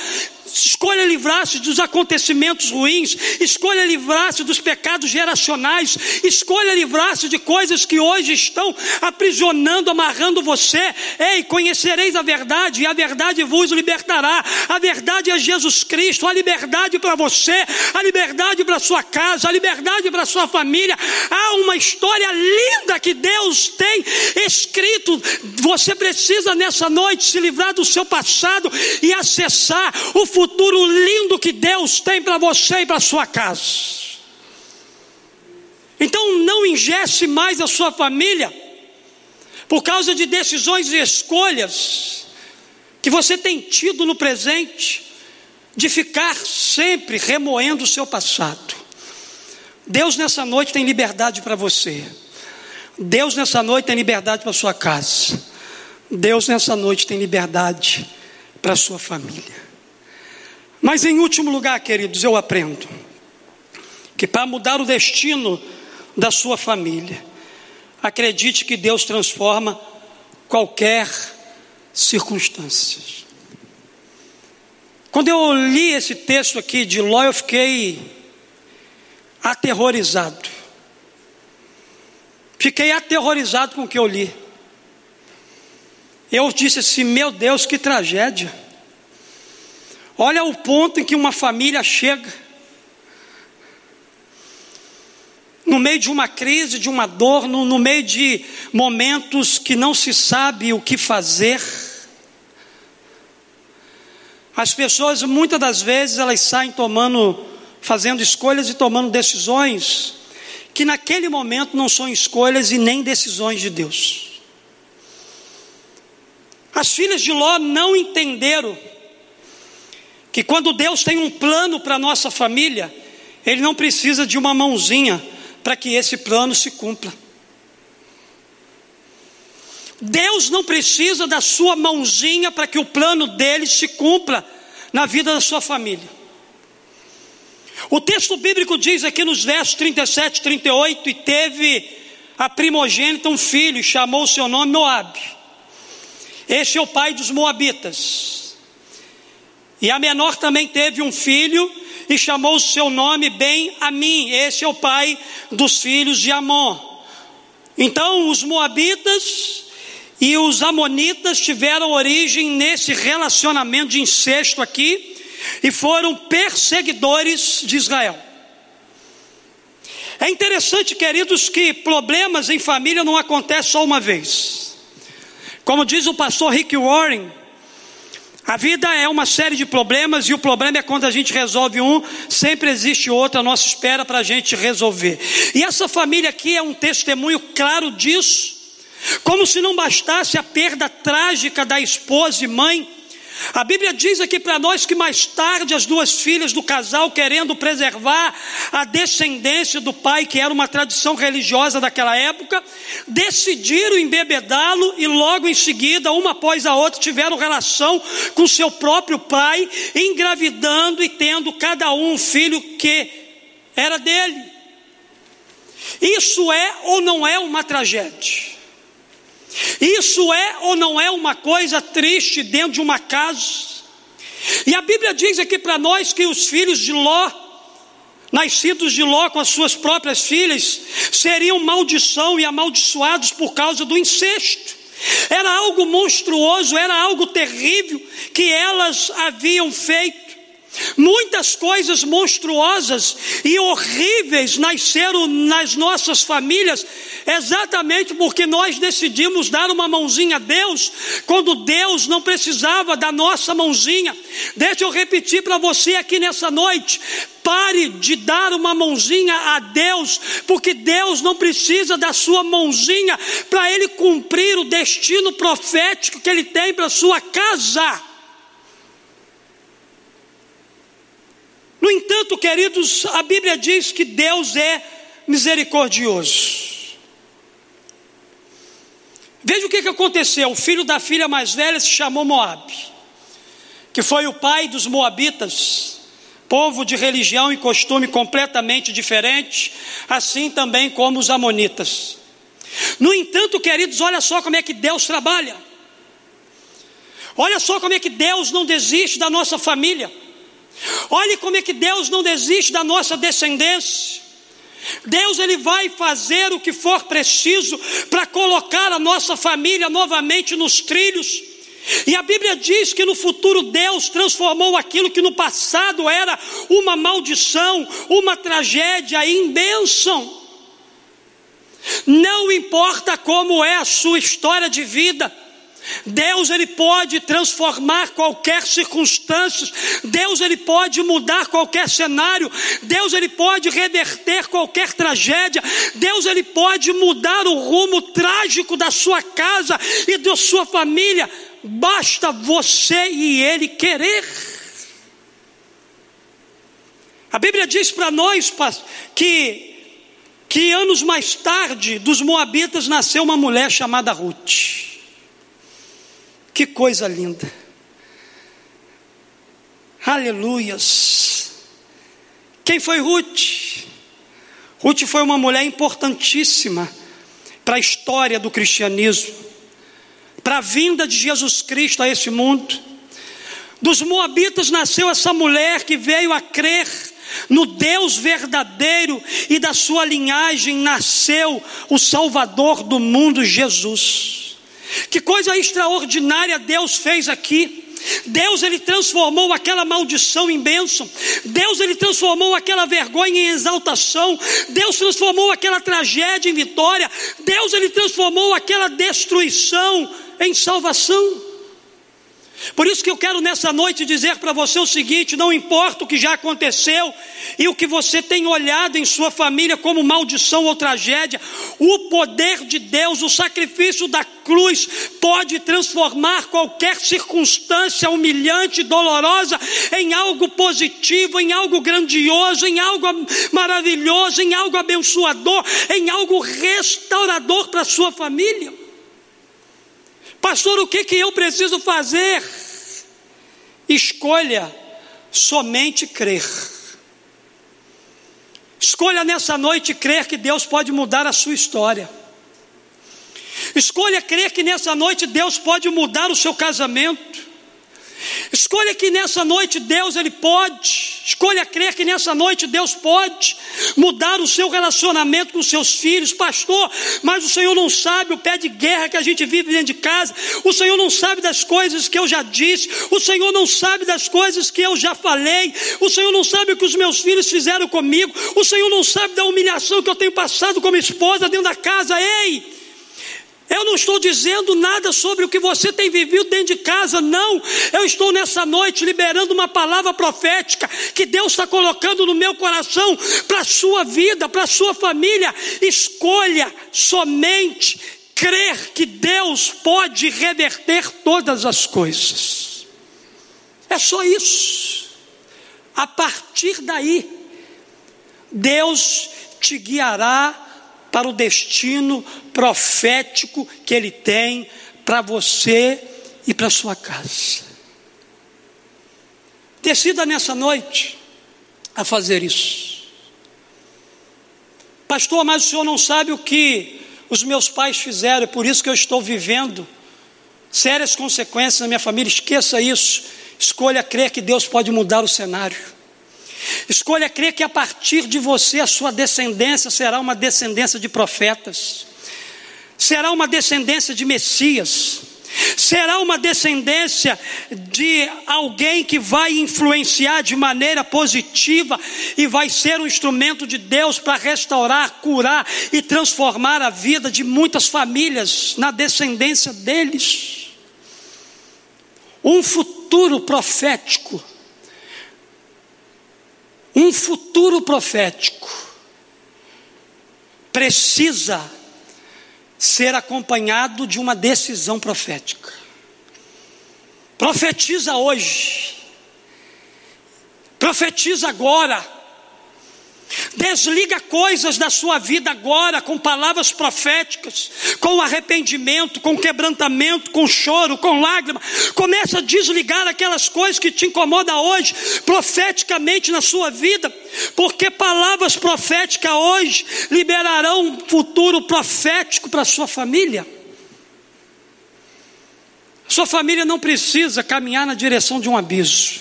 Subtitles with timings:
[0.54, 7.98] Escolha livrar-se dos acontecimentos ruins, escolha livrar-se dos pecados geracionais, escolha livrar-se de coisas que
[7.98, 10.94] hoje estão aprisionando, amarrando você.
[11.18, 14.44] Ei, conhecereis a verdade e a verdade vos libertará.
[14.68, 19.52] A verdade é Jesus Cristo, a liberdade para você, a liberdade para sua casa, a
[19.52, 20.98] liberdade para sua família.
[21.30, 24.04] Há uma história linda que Deus tem
[24.44, 25.20] escrito.
[25.62, 31.38] Você precisa nessa noite se livrar do seu passado e acessar o futuro futuro lindo
[31.38, 33.62] que Deus tem para você e para sua casa.
[36.00, 38.52] Então não ingesse mais a sua família
[39.68, 42.26] por causa de decisões e escolhas
[43.00, 45.12] que você tem tido no presente,
[45.76, 48.74] de ficar sempre remoendo o seu passado.
[49.86, 52.04] Deus nessa noite tem liberdade para você.
[52.98, 55.40] Deus nessa noite tem liberdade para sua casa.
[56.10, 58.08] Deus nessa noite tem liberdade
[58.60, 59.61] para sua família.
[60.82, 62.88] Mas em último lugar, queridos, eu aprendo
[64.16, 65.62] que para mudar o destino
[66.16, 67.24] da sua família,
[68.02, 69.80] acredite que Deus transforma
[70.48, 71.08] qualquer
[71.94, 73.00] circunstância.
[75.12, 78.00] Quando eu li esse texto aqui de Ló, eu fiquei
[79.42, 80.48] aterrorizado.
[82.58, 84.32] Fiquei aterrorizado com o que eu li.
[86.30, 88.61] Eu disse assim: meu Deus, que tragédia.
[90.16, 92.32] Olha o ponto em que uma família chega.
[95.64, 99.94] No meio de uma crise, de uma dor, no, no meio de momentos que não
[99.94, 101.60] se sabe o que fazer.
[104.54, 107.46] As pessoas, muitas das vezes, elas saem tomando,
[107.80, 110.20] fazendo escolhas e tomando decisões
[110.74, 114.40] que naquele momento não são escolhas e nem decisões de Deus.
[116.74, 118.76] As filhas de Ló não entenderam
[120.32, 122.92] que quando Deus tem um plano para a nossa família,
[123.44, 125.22] Ele não precisa de uma mãozinha
[125.62, 127.12] para que esse plano se cumpra.
[130.00, 134.44] Deus não precisa da sua mãozinha para que o plano dele se cumpra
[134.92, 136.08] na vida da sua família.
[137.90, 141.88] O texto bíblico diz aqui nos versos 37 e 38: E teve
[142.38, 145.20] a primogênita um filho, chamou o seu nome Moabe.
[146.48, 148.41] Este é o pai dos Moabitas.
[149.82, 151.68] E a menor também teve um filho
[152.08, 154.30] e chamou o seu nome bem a mim.
[154.30, 155.18] Esse é o pai
[155.50, 156.78] dos filhos de Amon.
[157.76, 159.64] Então os moabitas
[160.20, 165.16] e os amonitas tiveram origem nesse relacionamento de incesto aqui
[165.64, 168.16] e foram perseguidores de Israel.
[170.20, 174.76] É interessante, queridos, que problemas em família não acontecem só uma vez.
[175.64, 177.41] Como diz o pastor Rick Warren,
[178.46, 181.80] a vida é uma série de problemas e o problema é quando a gente resolve
[181.80, 185.18] um, sempre existe outro à nossa espera para a gente resolver.
[185.54, 188.60] E essa família aqui é um testemunho claro disso.
[189.22, 192.88] Como se não bastasse a perda trágica da esposa e mãe,
[193.54, 197.56] A Bíblia diz aqui para nós que mais tarde as duas filhas do casal, querendo
[197.56, 198.34] preservar
[198.70, 202.62] a descendência do pai, que era uma tradição religiosa daquela época,
[203.08, 208.00] decidiram embebedá-lo e logo em seguida, uma após a outra, tiveram relação
[208.34, 213.10] com seu próprio pai, engravidando e tendo cada um um filho que
[213.74, 214.52] era dele.
[216.00, 218.61] Isso é ou não é uma tragédia?
[219.80, 223.82] Isso é ou não é uma coisa triste dentro de uma casa?
[224.66, 227.30] E a Bíblia diz aqui para nós que os filhos de Ló,
[228.30, 230.80] nascidos de Ló com as suas próprias filhas,
[231.12, 234.82] seriam maldição e amaldiçoados por causa do incesto.
[235.28, 238.00] Era algo monstruoso, era algo terrível
[238.32, 240.31] que elas haviam feito.
[240.96, 246.86] Muitas coisas monstruosas e horríveis nasceram nas nossas famílias,
[247.26, 250.90] exatamente porque nós decidimos dar uma mãozinha a Deus,
[251.26, 254.16] quando Deus não precisava da nossa mãozinha.
[254.56, 257.00] Deixa eu repetir para você aqui nessa noite:
[257.42, 263.18] Pare de dar uma mãozinha a Deus, porque Deus não precisa da sua mãozinha
[263.50, 268.11] para Ele cumprir o destino profético que Ele tem para a sua casa.
[272.38, 274.82] Queridos, a Bíblia diz que Deus é
[275.26, 276.72] misericordioso.
[279.44, 282.74] Veja o que, que aconteceu: o filho da filha mais velha se chamou Moabe,
[283.92, 286.00] que foi o pai dos Moabitas,
[286.48, 289.72] povo de religião e costume completamente diferente,
[290.08, 292.18] assim também como os Amonitas.
[292.98, 295.56] No entanto, queridos, olha só como é que Deus trabalha.
[297.36, 300.12] Olha só como é que Deus não desiste da nossa família.
[301.10, 304.22] Olhe como é que Deus não desiste da nossa descendência.
[305.06, 307.78] Deus ele vai fazer o que for preciso
[308.10, 311.42] para colocar a nossa família novamente nos trilhos.
[312.06, 316.96] E a Bíblia diz que no futuro Deus transformou aquilo que no passado era uma
[316.96, 320.42] maldição, uma tragédia em bênção.
[322.06, 325.32] Não importa como é a sua história de vida,
[326.06, 329.70] Deus ele pode transformar qualquer circunstância,
[330.04, 332.50] Deus ele pode mudar qualquer cenário,
[332.82, 335.62] Deus ele pode reverter qualquer tragédia,
[335.94, 341.30] Deus ele pode mudar o rumo trágico da sua casa e da sua família.
[341.64, 344.24] Basta você e ele querer.
[347.32, 348.52] A Bíblia diz para nós
[349.14, 349.70] que
[350.48, 354.91] que anos mais tarde dos moabitas nasceu uma mulher chamada Ruth.
[356.52, 357.50] Que coisa linda.
[360.04, 361.52] Aleluias.
[362.64, 363.84] Quem foi Ruth?
[364.78, 366.90] Ruth foi uma mulher importantíssima
[367.64, 369.32] para a história do cristianismo,
[370.42, 372.78] para a vinda de Jesus Cristo a esse mundo.
[373.80, 376.86] Dos Moabitas nasceu essa mulher que veio a crer
[377.48, 384.41] no Deus verdadeiro e da sua linhagem nasceu o Salvador do mundo, Jesus.
[385.10, 387.82] Que coisa extraordinária Deus fez aqui.
[388.26, 391.08] Deus ele transformou aquela maldição em bênção.
[391.44, 394.38] Deus ele transformou aquela vergonha em exaltação.
[394.70, 397.10] Deus transformou aquela tragédia em vitória.
[397.44, 401.51] Deus ele transformou aquela destruição em salvação.
[402.76, 406.06] Por isso que eu quero nessa noite dizer para você o seguinte: não importa o
[406.06, 407.12] que já aconteceu
[407.58, 411.40] e o que você tem olhado em sua família como maldição ou tragédia,
[411.78, 414.88] o poder de Deus, o sacrifício da cruz,
[415.20, 419.58] pode transformar qualquer circunstância humilhante, dolorosa,
[419.96, 423.06] em algo positivo, em algo grandioso, em algo
[423.52, 428.81] maravilhoso, em algo abençoador, em algo restaurador para a sua família.
[430.42, 432.42] Pastor, o que, que eu preciso fazer?
[433.88, 434.74] Escolha
[435.30, 436.44] somente crer.
[438.78, 442.10] Escolha nessa noite crer que Deus pode mudar a sua história.
[443.76, 447.51] Escolha crer que nessa noite Deus pode mudar o seu casamento.
[448.52, 453.56] Escolha que nessa noite Deus ele pode, escolha crer que nessa noite Deus pode
[453.96, 456.90] mudar o seu relacionamento com seus filhos, pastor.
[457.22, 459.94] Mas o Senhor não sabe o pé de guerra que a gente vive dentro de
[459.94, 460.34] casa.
[460.64, 462.88] O Senhor não sabe das coisas que eu já disse.
[463.10, 465.72] O Senhor não sabe das coisas que eu já falei.
[466.00, 468.32] O Senhor não sabe o que os meus filhos fizeram comigo.
[468.56, 472.20] O Senhor não sabe da humilhação que eu tenho passado como esposa dentro da casa.
[472.20, 472.81] Ei!
[473.74, 477.62] Eu não estou dizendo nada sobre o que você tem vivido dentro de casa, não.
[477.90, 483.16] Eu estou nessa noite liberando uma palavra profética que Deus está colocando no meu coração
[483.48, 485.54] para a sua vida, para a sua família.
[485.80, 487.98] Escolha somente
[488.34, 492.86] crer que Deus pode reverter todas as coisas.
[493.88, 495.06] É só isso.
[495.96, 497.26] A partir daí,
[498.50, 500.71] Deus te guiará
[501.12, 504.68] para o destino profético que Ele tem
[505.04, 506.02] para você
[506.46, 507.64] e para sua casa.
[509.82, 511.18] Decida nessa noite
[511.94, 513.02] a fazer isso.
[515.06, 518.82] Pastor, mas o senhor não sabe o que os meus pais fizeram, é por isso
[518.82, 519.86] que eu estou vivendo
[520.70, 522.28] sérias consequências na minha família.
[522.28, 523.24] Esqueça isso.
[523.58, 525.76] Escolha crer que Deus pode mudar o cenário.
[526.88, 532.06] Escolha crer que a partir de você a sua descendência será uma descendência de profetas,
[532.96, 535.32] será uma descendência de Messias
[535.76, 537.38] será uma descendência
[537.70, 541.98] de alguém que vai influenciar de maneira positiva
[542.36, 547.44] e vai ser um instrumento de Deus para restaurar, curar e transformar a vida de
[547.44, 550.68] muitas famílias na descendência deles.
[552.42, 554.42] Um futuro profético.
[556.94, 558.68] Um futuro profético
[560.72, 561.60] precisa
[562.78, 565.72] ser acompanhado de uma decisão profética.
[567.38, 568.96] Profetiza hoje,
[570.78, 572.04] profetiza agora,
[573.56, 577.70] Desliga coisas da sua vida agora com palavras proféticas,
[578.00, 581.60] com arrependimento, com quebrantamento, com choro, com lágrima.
[581.94, 587.10] Começa a desligar aquelas coisas que te incomodam hoje, profeticamente na sua vida,
[587.56, 593.46] porque palavras proféticas hoje liberarão um futuro profético para a sua família.
[596.06, 599.20] Sua família não precisa caminhar na direção de um abismo,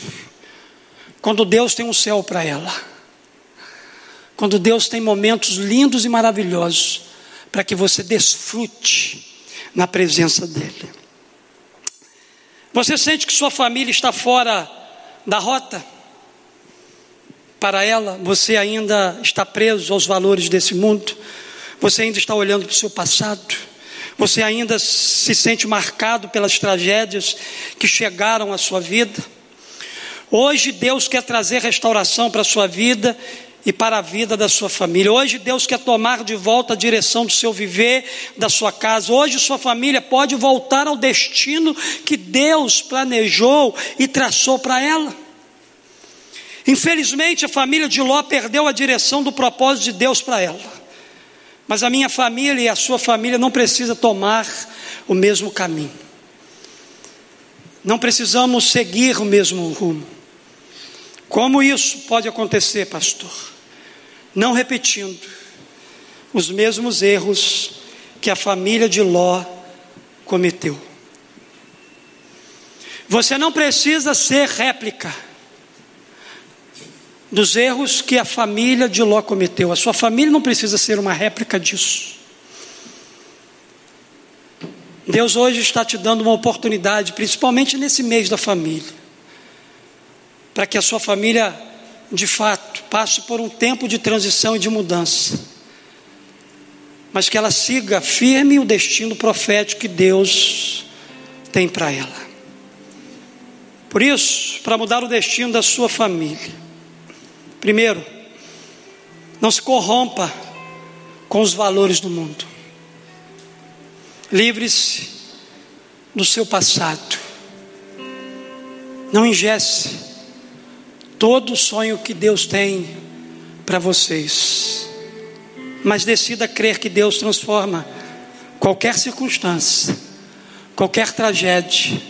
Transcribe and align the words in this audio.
quando 1.22 1.46
Deus 1.46 1.74
tem 1.74 1.86
um 1.86 1.94
céu 1.94 2.22
para 2.22 2.44
ela. 2.44 2.91
Quando 4.42 4.58
Deus 4.58 4.88
tem 4.88 5.00
momentos 5.00 5.58
lindos 5.58 6.04
e 6.04 6.10
maravilhosos 6.10 7.04
para 7.52 7.64
que 7.64 7.76
você 7.76 8.02
desfrute 8.02 9.24
na 9.76 9.86
presença 9.86 10.48
dEle. 10.48 10.90
Você 12.74 12.98
sente 12.98 13.28
que 13.28 13.34
sua 13.34 13.52
família 13.52 13.92
está 13.92 14.12
fora 14.12 14.68
da 15.28 15.38
rota? 15.38 15.86
Para 17.60 17.84
ela, 17.84 18.20
você 18.24 18.58
ainda 18.58 19.20
está 19.22 19.46
preso 19.46 19.94
aos 19.94 20.08
valores 20.08 20.50
desse 20.50 20.74
mundo? 20.74 21.16
Você 21.80 22.02
ainda 22.02 22.18
está 22.18 22.34
olhando 22.34 22.66
para 22.66 22.74
o 22.74 22.76
seu 22.76 22.90
passado? 22.90 23.56
Você 24.18 24.42
ainda 24.42 24.80
se 24.80 25.36
sente 25.36 25.68
marcado 25.68 26.30
pelas 26.30 26.58
tragédias 26.58 27.38
que 27.78 27.88
chegaram 27.88 28.52
à 28.52 28.58
sua 28.58 28.82
vida? 28.82 29.24
Hoje 30.32 30.72
Deus 30.72 31.08
quer 31.08 31.22
trazer 31.22 31.62
restauração 31.62 32.32
para 32.32 32.42
a 32.42 32.44
sua 32.44 32.66
vida 32.66 33.16
e 33.66 33.72
para 33.72 34.00
a 34.00 34.02
vida 34.02 34.36
da 34.36 34.50
sua 34.50 34.70
família. 34.70 35.12
Hoje 35.12 35.38
Deus 35.38 35.68
quer 35.68 35.80
tomar 35.80 36.24
de 36.24 36.36
volta 36.36 36.74
a 36.74 36.76
direção 36.76 37.26
do 37.26 37.32
seu 37.32 37.54
viver, 37.54 38.06
da 38.38 38.50
sua 38.50 38.72
casa. 38.72 39.14
Hoje 39.14 39.40
sua 39.40 39.58
família 39.58 40.02
pode 40.02 40.36
voltar 40.36 40.88
ao 40.88 40.96
destino 40.96 41.76
que 42.06 42.18
Deus 42.18 42.82
planejou 42.82 43.76
e 44.00 44.08
traçou 44.08 44.58
para 44.58 44.82
ela. 44.82 45.16
Infelizmente, 46.66 47.46
a 47.46 47.50
família 47.50 47.88
de 47.88 48.02
Ló 48.02 48.22
perdeu 48.24 48.68
a 48.68 48.72
direção 48.72 49.24
do 49.24 49.32
propósito 49.32 49.86
de 49.86 49.94
Deus 49.94 50.22
para 50.22 50.40
ela. 50.40 50.82
Mas 51.68 51.84
a 51.84 51.90
minha 51.90 52.10
família 52.10 52.62
e 52.62 52.70
a 52.70 52.76
sua 52.76 53.00
família 53.00 53.38
não 53.38 53.50
precisa 53.50 53.96
tomar 53.96 54.48
o 55.08 55.14
mesmo 55.14 55.52
caminho. 55.52 55.92
Não 57.84 57.98
precisamos 57.98 58.70
seguir 58.70 59.18
o 59.20 59.26
mesmo 59.26 59.72
rumo. 59.74 60.06
Como 61.28 61.64
isso 61.64 62.00
pode 62.00 62.28
acontecer, 62.28 62.88
pastor? 62.88 63.51
Não 64.34 64.54
repetindo 64.54 65.20
os 66.34 66.50
mesmos 66.50 67.02
erros 67.02 67.72
que 68.22 68.30
a 68.30 68.36
família 68.36 68.88
de 68.88 69.02
Ló 69.02 69.44
cometeu. 70.26 70.80
Você 73.10 73.38
não 73.38 73.52
precisa 73.52 74.14
ser 74.14 74.48
réplica 74.48 75.14
dos 77.32 77.56
erros 77.56 78.02
que 78.02 78.18
a 78.18 78.26
família 78.26 78.90
de 78.90 79.02
Ló 79.02 79.22
cometeu. 79.22 79.72
A 79.72 79.76
sua 79.76 79.94
família 79.94 80.32
não 80.32 80.42
precisa 80.42 80.78
ser 80.78 81.00
uma 81.00 81.14
réplica 81.14 81.60
disso. 81.60 82.16
Deus 85.08 85.36
hoje 85.36 85.60
está 85.60 85.84
te 85.84 85.98
dando 85.98 86.22
uma 86.22 86.32
oportunidade, 86.32 87.14
principalmente 87.14 87.78
nesse 87.78 88.04
mês 88.04 88.30
da 88.30 88.38
família, 88.38 88.94
para 90.54 90.66
que 90.66 90.78
a 90.78 90.82
sua 90.82 91.00
família, 91.00 91.54
de 92.12 92.28
fato, 92.28 92.84
passe 92.90 93.22
por 93.22 93.40
um 93.40 93.48
tempo 93.48 93.88
de 93.88 93.98
transição 93.98 94.56
e 94.56 94.60
de 94.60 94.70
mudança, 94.70 95.40
mas 97.14 97.30
que 97.30 97.38
ela 97.38 97.52
siga 97.52 98.02
firme 98.02 98.60
o 98.60 98.66
destino 98.66 99.16
profético 99.16 99.82
que 99.82 99.88
Deus 99.88 100.86
tem 101.52 101.70
para 101.70 101.92
ela. 101.92 102.32
Por 103.90 104.02
isso, 104.02 104.62
para 104.62 104.78
mudar 104.78 105.04
o 105.04 105.08
destino 105.08 105.54
da 105.54 105.62
sua 105.62 105.88
família, 105.88 106.52
primeiro, 107.60 108.06
não 109.40 109.52
se 109.52 109.62
corrompa 109.62 110.32
com 111.28 111.42
os 111.42 111.54
valores 111.54 112.00
do 112.00 112.10
mundo. 112.10 112.46
Livre-se 114.32 115.10
do 116.14 116.24
seu 116.24 116.46
passado. 116.46 117.20
Não 119.12 119.26
ingesse 119.26 120.11
todo 121.22 121.56
sonho 121.56 122.00
que 122.00 122.16
Deus 122.16 122.48
tem 122.48 122.98
para 123.64 123.78
vocês. 123.78 124.90
Mas 125.84 126.04
decida 126.04 126.48
crer 126.48 126.80
que 126.80 126.90
Deus 126.90 127.20
transforma 127.20 127.86
qualquer 128.60 128.98
circunstância, 128.98 129.96
qualquer 130.76 131.12
tragédia, 131.12 132.02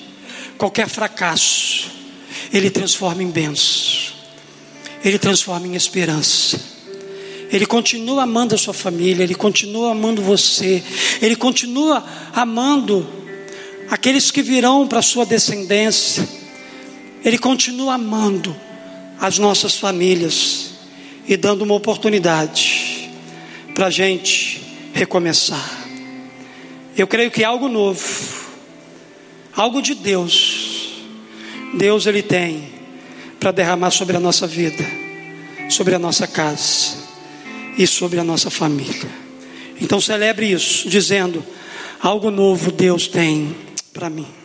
qualquer 0.58 0.88
fracasso, 0.88 1.92
Ele 2.54 2.70
transforma 2.70 3.22
em 3.22 3.30
bênção, 3.30 4.14
Ele 5.04 5.20
transforma 5.20 5.68
em 5.68 5.76
esperança. 5.76 6.58
Ele 7.52 7.66
continua 7.66 8.24
amando 8.24 8.56
a 8.56 8.58
sua 8.58 8.74
família, 8.74 9.24
Ele 9.24 9.36
continua 9.36 9.92
amando 9.92 10.22
você, 10.22 10.82
Ele 11.22 11.36
continua 11.36 12.02
amando 12.34 13.06
aqueles 13.90 14.32
que 14.32 14.42
virão 14.42 14.88
para 14.88 15.00
a 15.00 15.04
sua 15.04 15.26
descendência, 15.26 16.26
Ele 17.26 17.38
continua 17.38 17.96
amando 17.96 18.71
as 19.22 19.38
nossas 19.38 19.78
famílias 19.78 20.72
e 21.28 21.38
dando 21.38 21.62
uma 21.62 21.76
oportunidade 21.76 23.08
para 23.76 23.86
a 23.86 23.90
gente 23.92 24.60
recomeçar. 24.94 25.80
Eu 26.98 27.06
creio 27.06 27.30
que 27.30 27.44
algo 27.44 27.70
novo, 27.70 28.04
algo 29.56 29.80
de 29.80 29.94
Deus, 29.94 31.04
Deus 31.76 32.08
Ele 32.08 32.24
tem 32.24 32.68
para 33.40 33.52
derramar 33.52 33.92
sobre 33.92 34.18
a 34.18 34.20
nossa 34.20 34.48
vida, 34.48 34.84
sobre 35.70 35.94
a 35.94 36.00
nossa 36.00 36.26
casa 36.26 36.98
e 37.78 37.86
sobre 37.86 38.20
a 38.20 38.24
nossa 38.24 38.50
família. 38.50 39.10
Então 39.80 40.02
celebre 40.02 40.52
isso, 40.52 40.90
dizendo: 40.90 41.46
algo 42.02 42.32
novo 42.32 42.72
Deus 42.72 43.08
tem 43.08 43.56
para 43.94 44.10
mim. 44.10 44.41